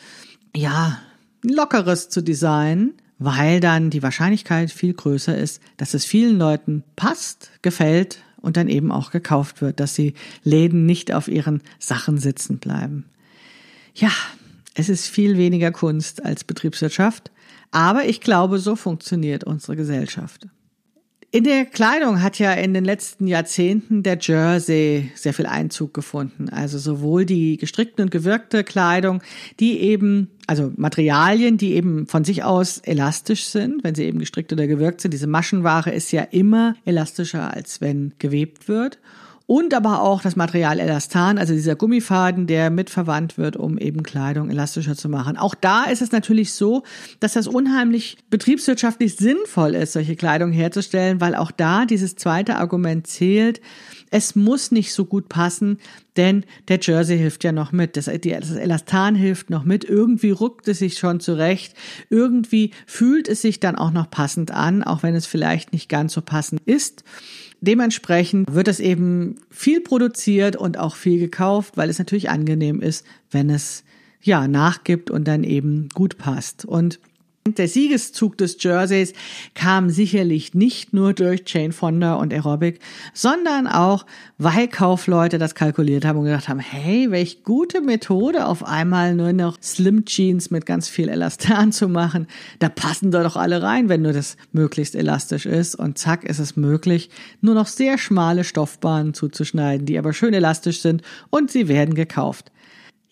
[0.54, 0.98] ja,
[1.42, 7.50] lockeres zu designen, weil dann die Wahrscheinlichkeit viel größer ist, dass es vielen Leuten passt,
[7.62, 12.59] gefällt und dann eben auch gekauft wird, dass die Läden nicht auf ihren Sachen sitzen
[12.59, 13.07] bleiben.
[13.94, 14.12] Ja,
[14.74, 17.31] es ist viel weniger Kunst als Betriebswirtschaft,
[17.70, 20.46] aber ich glaube, so funktioniert unsere Gesellschaft.
[21.35, 26.51] In der Kleidung hat ja in den letzten Jahrzehnten der Jersey sehr viel Einzug gefunden.
[26.51, 29.23] Also sowohl die gestrickte und gewirkte Kleidung,
[29.59, 34.53] die eben, also Materialien, die eben von sich aus elastisch sind, wenn sie eben gestrickt
[34.53, 35.12] oder gewirkt sind.
[35.12, 38.99] Diese Maschenware ist ja immer elastischer, als wenn gewebt wird
[39.46, 44.50] und aber auch das Material Elastan, also dieser Gummifaden, der mitverwandt wird, um eben Kleidung
[44.50, 45.37] elastischer zu machen.
[45.37, 46.83] Auch da ist es natürlich so,
[47.20, 53.07] dass das unheimlich betriebswirtschaftlich sinnvoll ist, solche Kleidung herzustellen, weil auch da dieses zweite Argument
[53.07, 53.61] zählt.
[54.11, 55.78] Es muss nicht so gut passen,
[56.16, 57.96] denn der Jersey hilft ja noch mit.
[57.96, 59.85] Das, das Elastan hilft noch mit.
[59.85, 61.74] Irgendwie ruckt es sich schon zurecht.
[62.11, 66.12] Irgendwie fühlt es sich dann auch noch passend an, auch wenn es vielleicht nicht ganz
[66.12, 67.05] so passend ist.
[67.62, 73.07] Dementsprechend wird es eben viel produziert und auch viel gekauft, weil es natürlich angenehm ist,
[73.31, 73.85] wenn es
[74.20, 76.64] ja nachgibt und dann eben gut passt.
[76.64, 76.98] Und
[77.44, 79.14] der Siegeszug des Jerseys
[79.55, 82.78] kam sicherlich nicht nur durch Jane Fonda und Aerobic,
[83.14, 84.07] sondern auch,
[84.38, 89.33] weil Kaufleute das kalkuliert haben und gedacht haben, hey, welch gute Methode, auf einmal nur
[89.33, 92.28] noch Slim Jeans mit ganz viel Elastan zu machen.
[92.61, 95.74] Da passen da doch alle rein, wenn nur das möglichst elastisch ist.
[95.74, 100.81] Und zack, ist es möglich, nur noch sehr schmale Stoffbahnen zuzuschneiden, die aber schön elastisch
[100.81, 102.51] sind und sie werden gekauft.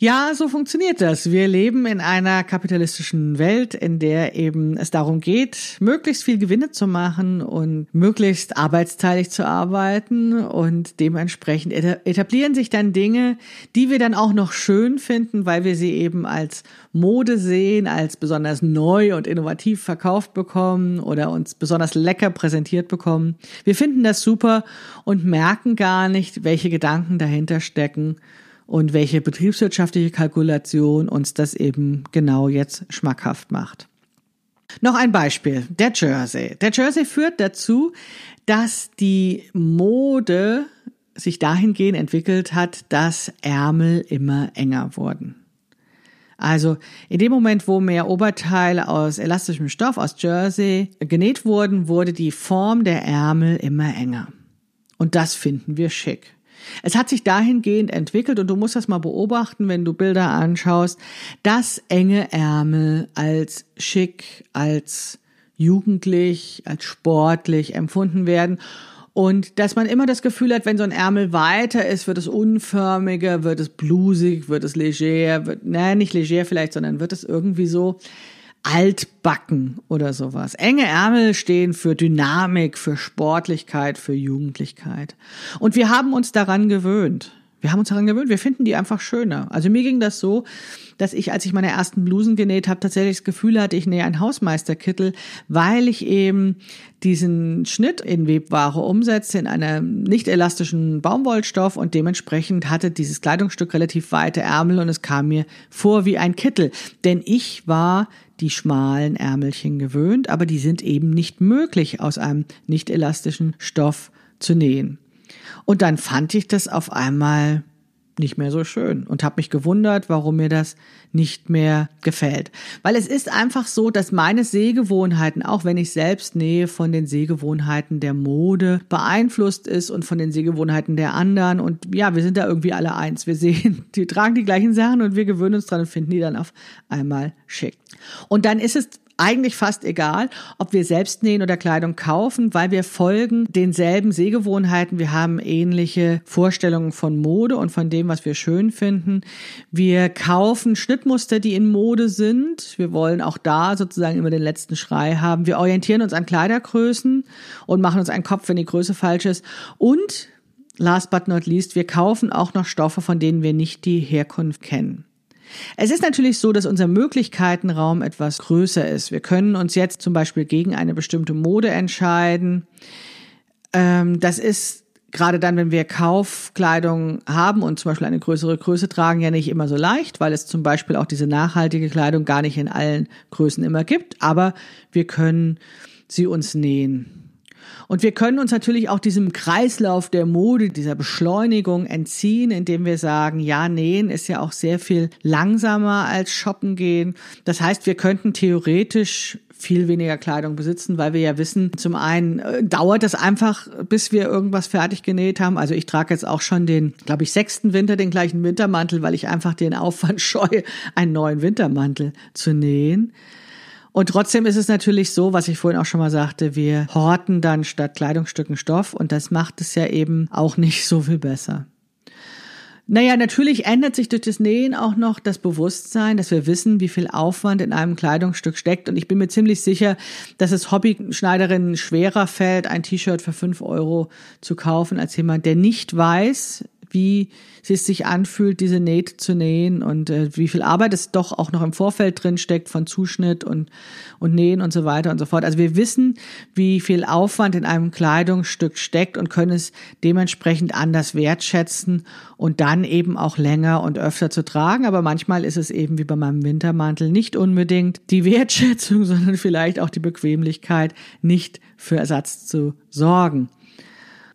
[0.03, 1.31] Ja, so funktioniert das.
[1.31, 6.71] Wir leben in einer kapitalistischen Welt, in der eben es darum geht, möglichst viel Gewinne
[6.71, 13.37] zu machen und möglichst arbeitsteilig zu arbeiten und dementsprechend etablieren sich dann Dinge,
[13.77, 16.63] die wir dann auch noch schön finden, weil wir sie eben als
[16.95, 23.35] Mode sehen, als besonders neu und innovativ verkauft bekommen oder uns besonders lecker präsentiert bekommen.
[23.65, 24.65] Wir finden das super
[25.05, 28.17] und merken gar nicht, welche Gedanken dahinter stecken
[28.71, 33.89] und welche betriebswirtschaftliche Kalkulation uns das eben genau jetzt schmackhaft macht.
[34.81, 36.55] Noch ein Beispiel, der Jersey.
[36.61, 37.93] Der Jersey führt dazu,
[38.47, 40.67] dass die Mode
[41.17, 45.35] sich dahingehend entwickelt hat, dass Ärmel immer enger wurden.
[46.37, 46.77] Also
[47.09, 52.31] in dem Moment, wo mehr Oberteile aus elastischem Stoff, aus Jersey genäht wurden, wurde die
[52.31, 54.29] Form der Ärmel immer enger.
[54.97, 56.37] Und das finden wir schick.
[56.83, 60.99] Es hat sich dahingehend entwickelt und du musst das mal beobachten, wenn du Bilder anschaust,
[61.43, 65.19] dass enge Ärmel als schick, als
[65.57, 68.59] jugendlich, als sportlich empfunden werden.
[69.13, 72.29] Und dass man immer das Gefühl hat, wenn so ein Ärmel weiter ist, wird es
[72.29, 77.25] unförmiger, wird es blusig, wird es leger, wird, naja, nicht leger vielleicht, sondern wird es
[77.25, 77.99] irgendwie so,
[78.63, 80.55] altbacken oder sowas.
[80.55, 85.17] Enge Ärmel stehen für Dynamik, für Sportlichkeit, für Jugendlichkeit.
[85.59, 87.33] Und wir haben uns daran gewöhnt.
[87.61, 89.49] Wir haben uns daran gewöhnt, wir finden die einfach schöner.
[89.51, 90.45] Also mir ging das so,
[90.97, 94.05] dass ich, als ich meine ersten Blusen genäht habe, tatsächlich das Gefühl hatte, ich nähe
[94.05, 95.13] einen Hausmeisterkittel,
[95.49, 96.57] weil ich eben
[97.03, 103.75] diesen Schnitt in Webware umsetze, in einem nicht elastischen Baumwollstoff und dementsprechend hatte dieses Kleidungsstück
[103.75, 106.71] relativ weite Ärmel und es kam mir vor wie ein Kittel.
[107.05, 108.09] Denn ich war
[108.41, 114.11] die schmalen Ärmelchen gewöhnt, aber die sind eben nicht möglich aus einem nicht elastischen Stoff
[114.39, 114.99] zu nähen.
[115.65, 117.63] Und dann fand ich das auf einmal
[118.21, 120.77] nicht mehr so schön und habe mich gewundert, warum mir das
[121.13, 122.53] nicht mehr gefällt.
[122.83, 127.07] Weil es ist einfach so, dass meine Sehgewohnheiten, auch wenn ich selbst nähe, von den
[127.07, 131.59] Sehgewohnheiten der Mode beeinflusst ist und von den Sehgewohnheiten der anderen.
[131.59, 133.27] Und ja, wir sind da irgendwie alle eins.
[133.27, 136.21] Wir sehen, die tragen die gleichen Sachen und wir gewöhnen uns dran und finden die
[136.21, 136.53] dann auf
[136.89, 137.77] einmal schick.
[138.29, 138.89] Und dann ist es
[139.21, 144.99] eigentlich fast egal, ob wir selbst nähen oder Kleidung kaufen, weil wir folgen denselben Sehgewohnheiten.
[144.99, 149.21] Wir haben ähnliche Vorstellungen von Mode und von dem, was wir schön finden.
[149.71, 152.79] Wir kaufen Schnittmuster, die in Mode sind.
[152.79, 155.47] Wir wollen auch da sozusagen immer den letzten Schrei haben.
[155.47, 157.25] Wir orientieren uns an Kleidergrößen
[157.67, 159.45] und machen uns einen Kopf, wenn die Größe falsch ist.
[159.77, 160.29] Und
[160.79, 164.63] last but not least, wir kaufen auch noch Stoffe, von denen wir nicht die Herkunft
[164.63, 165.05] kennen.
[165.77, 169.11] Es ist natürlich so, dass unser Möglichkeitenraum etwas größer ist.
[169.11, 172.67] Wir können uns jetzt zum Beispiel gegen eine bestimmte Mode entscheiden.
[173.73, 178.89] Ähm, das ist gerade dann, wenn wir Kaufkleidung haben und zum Beispiel eine größere Größe
[178.89, 182.43] tragen, ja nicht immer so leicht, weil es zum Beispiel auch diese nachhaltige Kleidung gar
[182.43, 184.23] nicht in allen Größen immer gibt.
[184.23, 184.55] Aber
[184.93, 185.59] wir können
[186.09, 187.20] sie uns nähen.
[187.89, 192.99] Und wir können uns natürlich auch diesem Kreislauf der Mode, dieser Beschleunigung entziehen, indem wir
[192.99, 197.15] sagen, ja, nähen ist ja auch sehr viel langsamer als shoppen gehen.
[197.45, 202.39] Das heißt, wir könnten theoretisch viel weniger Kleidung besitzen, weil wir ja wissen, zum einen
[202.39, 205.59] äh, dauert es einfach, bis wir irgendwas fertig genäht haben.
[205.59, 209.15] Also ich trage jetzt auch schon den, glaube ich, sechsten Winter den gleichen Wintermantel, weil
[209.15, 210.65] ich einfach den Aufwand scheue,
[210.95, 213.13] einen neuen Wintermantel zu nähen.
[213.93, 217.41] Und trotzdem ist es natürlich so, was ich vorhin auch schon mal sagte, wir horten
[217.41, 221.67] dann statt Kleidungsstücken Stoff und das macht es ja eben auch nicht so viel besser.
[222.93, 226.89] Naja, natürlich ändert sich durch das Nähen auch noch das Bewusstsein, dass wir wissen, wie
[226.89, 228.89] viel Aufwand in einem Kleidungsstück steckt.
[228.89, 229.97] Und ich bin mir ziemlich sicher,
[230.39, 234.09] dass es Hobbyschneiderinnen schwerer fällt, ein T-Shirt für fünf Euro
[234.41, 237.29] zu kaufen, als jemand, der nicht weiß, wie
[237.69, 241.53] es sich anfühlt, diese Nähte zu nähen und äh, wie viel Arbeit es doch auch
[241.53, 243.71] noch im Vorfeld drin steckt von Zuschnitt und,
[244.19, 245.45] und Nähen und so weiter und so fort.
[245.45, 246.15] Also wir wissen,
[246.55, 249.73] wie viel Aufwand in einem Kleidungsstück steckt und können es
[250.03, 252.05] dementsprechend anders wertschätzen
[252.37, 254.87] und dann eben auch länger und öfter zu tragen.
[254.87, 259.79] Aber manchmal ist es eben wie bei meinem Wintermantel nicht unbedingt die Wertschätzung, sondern vielleicht
[259.79, 263.49] auch die Bequemlichkeit, nicht für Ersatz zu sorgen.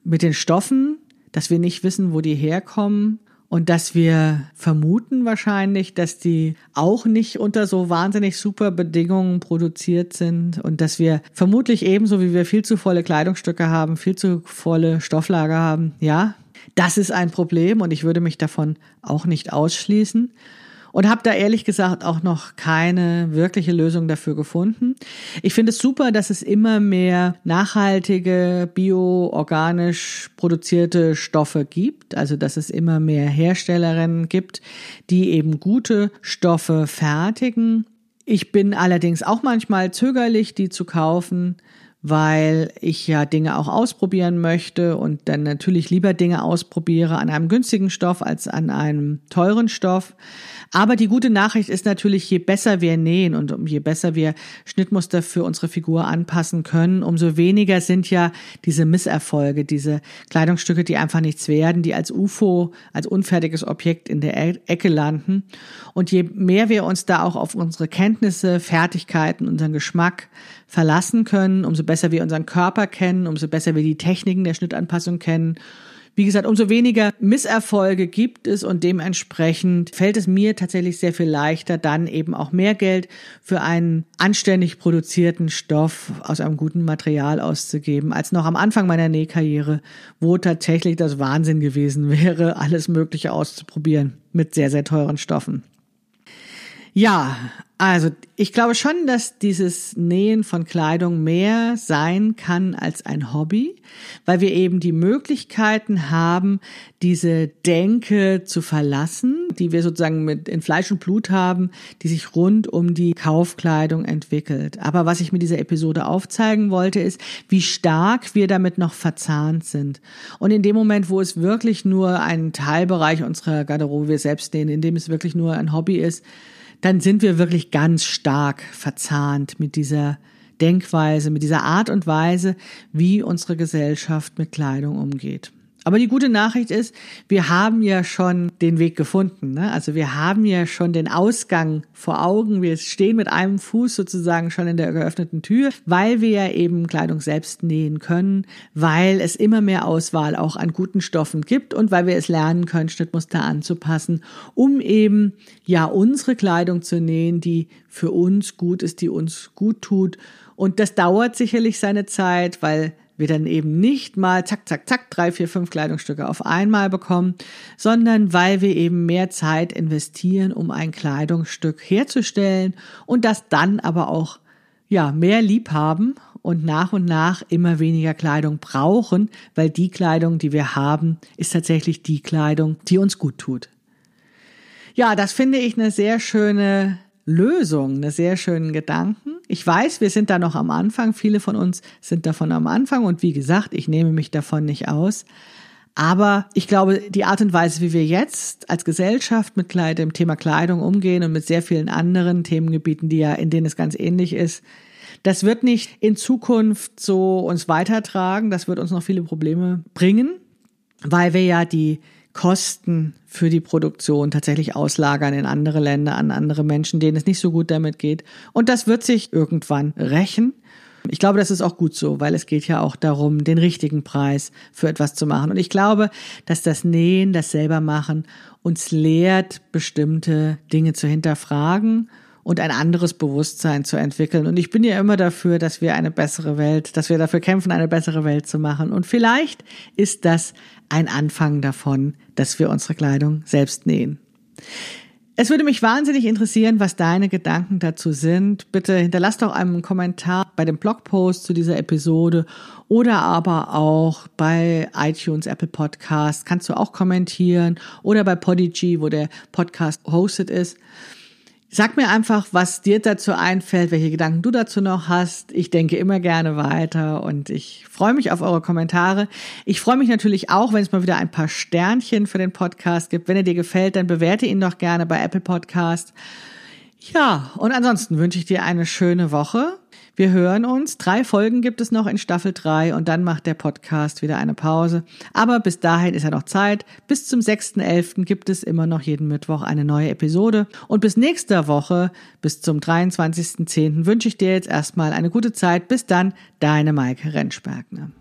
[0.03, 0.99] Mit den Stoffen
[1.35, 3.19] dass wir nicht wissen, wo die herkommen
[3.49, 10.13] und dass wir vermuten wahrscheinlich, dass die auch nicht unter so wahnsinnig super Bedingungen produziert
[10.13, 14.43] sind und dass wir vermutlich ebenso wie wir viel zu volle Kleidungsstücke haben, viel zu
[14.45, 15.93] volle Stofflager haben.
[15.99, 16.35] Ja,
[16.75, 20.31] das ist ein Problem und ich würde mich davon auch nicht ausschließen
[20.95, 24.95] und habe da ehrlich gesagt auch noch keine wirkliche Lösung dafür gefunden.
[25.41, 32.55] Ich finde es super, dass es immer mehr nachhaltige, bio-organisch produzierte Stoffe gibt, also dass
[32.55, 34.61] es immer mehr Herstellerinnen gibt,
[35.09, 37.85] die eben gute Stoffe fertigen.
[38.23, 41.57] Ich bin allerdings auch manchmal zögerlich, die zu kaufen,
[42.07, 47.49] weil ich ja Dinge auch ausprobieren möchte und dann natürlich lieber Dinge ausprobiere an einem
[47.49, 50.15] günstigen Stoff als an einem teuren Stoff.
[50.71, 54.33] Aber die gute Nachricht ist natürlich, je besser wir nähen und je besser wir
[54.65, 58.31] Schnittmuster für unsere Figur anpassen können, umso weniger sind ja
[58.65, 64.21] diese Misserfolge, diese Kleidungsstücke, die einfach nichts werden, die als UFO, als unfertiges Objekt in
[64.21, 65.43] der e-, Ecke landen.
[65.93, 70.29] Und je mehr wir uns da auch auf unsere Kenntnisse, Fertigkeiten, unseren Geschmack
[70.67, 75.19] verlassen können, umso besser wir unseren Körper kennen, umso besser wir die Techniken der Schnittanpassung
[75.19, 75.55] kennen.
[76.17, 81.29] Wie gesagt, umso weniger Misserfolge gibt es und dementsprechend fällt es mir tatsächlich sehr viel
[81.29, 83.09] leichter, dann eben auch mehr Geld
[83.41, 89.09] für einen anständig produzierten Stoff aus einem guten Material auszugeben, als noch am Anfang meiner
[89.09, 89.81] Nähkarriere,
[90.21, 95.63] wo tatsächlich das Wahnsinn gewesen wäre, alles Mögliche auszuprobieren mit sehr, sehr teuren Stoffen.
[96.93, 97.35] Ja,
[97.77, 103.75] also ich glaube schon, dass dieses Nähen von Kleidung mehr sein kann als ein Hobby,
[104.23, 106.61] weil wir eben die Möglichkeiten haben,
[107.01, 111.71] diese Denke zu verlassen, die wir sozusagen mit in Fleisch und Blut haben,
[112.01, 114.79] die sich rund um die Kaufkleidung entwickelt.
[114.79, 117.19] Aber was ich mit dieser Episode aufzeigen wollte, ist,
[117.49, 119.99] wie stark wir damit noch verzahnt sind.
[120.39, 124.69] Und in dem Moment, wo es wirklich nur ein Teilbereich unserer Garderobe wir selbst nähen,
[124.69, 126.23] in dem es wirklich nur ein Hobby ist,
[126.85, 130.19] dann sind wir wirklich ganz stark verzahnt mit dieser
[130.61, 132.55] Denkweise, mit dieser Art und Weise,
[132.93, 135.51] wie unsere Gesellschaft mit Kleidung umgeht.
[135.87, 136.95] Aber die gute Nachricht ist,
[137.27, 139.53] wir haben ja schon den Weg gefunden.
[139.53, 139.71] Ne?
[139.71, 142.63] Also wir haben ja schon den Ausgang vor Augen.
[142.63, 146.87] Wir stehen mit einem Fuß sozusagen schon in der geöffneten Tür, weil wir ja eben
[146.87, 151.91] Kleidung selbst nähen können, weil es immer mehr Auswahl auch an guten Stoffen gibt und
[151.91, 154.23] weil wir es lernen können, Schnittmuster anzupassen,
[154.55, 155.33] um eben
[155.65, 160.17] ja unsere Kleidung zu nähen, die für uns gut ist, die uns gut tut.
[160.55, 165.09] Und das dauert sicherlich seine Zeit, weil wir dann eben nicht mal zack, zack, zack,
[165.09, 167.35] drei, vier, fünf Kleidungsstücke auf einmal bekommen,
[167.77, 172.73] sondern weil wir eben mehr Zeit investieren, um ein Kleidungsstück herzustellen
[173.05, 174.39] und das dann aber auch
[174.87, 180.37] ja, mehr lieb haben und nach und nach immer weniger Kleidung brauchen, weil die Kleidung,
[180.37, 183.69] die wir haben, ist tatsächlich die Kleidung, die uns gut tut.
[184.93, 189.37] Ja, das finde ich eine sehr schöne Lösung, eine sehr schönen Gedanken.
[189.47, 191.13] Ich weiß, wir sind da noch am Anfang.
[191.13, 194.87] Viele von uns sind davon am Anfang und wie gesagt, ich nehme mich davon nicht
[194.87, 195.25] aus.
[195.95, 200.35] Aber ich glaube, die Art und Weise, wie wir jetzt als Gesellschaft mit dem Thema
[200.35, 204.33] Kleidung umgehen und mit sehr vielen anderen Themengebieten, die ja, in denen es ganz ähnlich
[204.33, 204.61] ist,
[205.23, 208.51] das wird nicht in Zukunft so uns weitertragen.
[208.51, 210.35] Das wird uns noch viele Probleme bringen,
[211.01, 212.01] weil wir ja die
[212.35, 217.39] Kosten für die Produktion tatsächlich auslagern in andere Länder, an andere Menschen, denen es nicht
[217.39, 218.23] so gut damit geht.
[218.51, 220.53] Und das wird sich irgendwann rächen.
[221.07, 224.03] Ich glaube, das ist auch gut so, weil es geht ja auch darum, den richtigen
[224.03, 225.49] Preis für etwas zu machen.
[225.49, 226.09] Und ich glaube,
[226.45, 228.25] dass das Nähen, das selber machen
[228.61, 232.09] uns lehrt, bestimmte Dinge zu hinterfragen
[232.45, 234.45] und ein anderes Bewusstsein zu entwickeln.
[234.45, 237.71] Und ich bin ja immer dafür, dass wir eine bessere Welt, dass wir dafür kämpfen,
[237.71, 238.91] eine bessere Welt zu machen.
[238.91, 239.63] Und vielleicht
[239.95, 240.53] ist das
[240.87, 244.19] ein Anfang davon, dass wir unsere Kleidung selbst nähen.
[245.35, 248.71] Es würde mich wahnsinnig interessieren, was deine Gedanken dazu sind.
[248.71, 252.45] Bitte hinterlass doch einen Kommentar bei dem Blogpost zu dieser Episode
[252.87, 259.09] oder aber auch bei iTunes, Apple Podcast kannst du auch kommentieren oder bei Podigy, wo
[259.09, 260.77] der Podcast hosted ist.
[261.69, 265.51] Sag mir einfach, was dir dazu einfällt, welche Gedanken du dazu noch hast.
[265.51, 269.27] Ich denke immer gerne weiter und ich freue mich auf eure Kommentare.
[269.65, 273.09] Ich freue mich natürlich auch, wenn es mal wieder ein paar Sternchen für den Podcast
[273.09, 273.27] gibt.
[273.27, 276.13] Wenn er dir gefällt, dann bewerte ihn doch gerne bei Apple Podcast.
[277.13, 279.77] Ja, und ansonsten wünsche ich dir eine schöne Woche.
[280.15, 280.97] Wir hören uns.
[280.97, 284.53] Drei Folgen gibt es noch in Staffel 3 und dann macht der Podcast wieder eine
[284.53, 285.03] Pause.
[285.33, 286.85] Aber bis dahin ist ja noch Zeit.
[287.07, 288.23] Bis zum 6.11.
[288.23, 290.67] gibt es immer noch jeden Mittwoch eine neue Episode.
[290.87, 292.11] Und bis nächste Woche,
[292.41, 294.05] bis zum 23.10.
[294.05, 295.89] wünsche ich dir jetzt erstmal eine gute Zeit.
[295.89, 298.11] Bis dann, deine Maike Rentschbergner.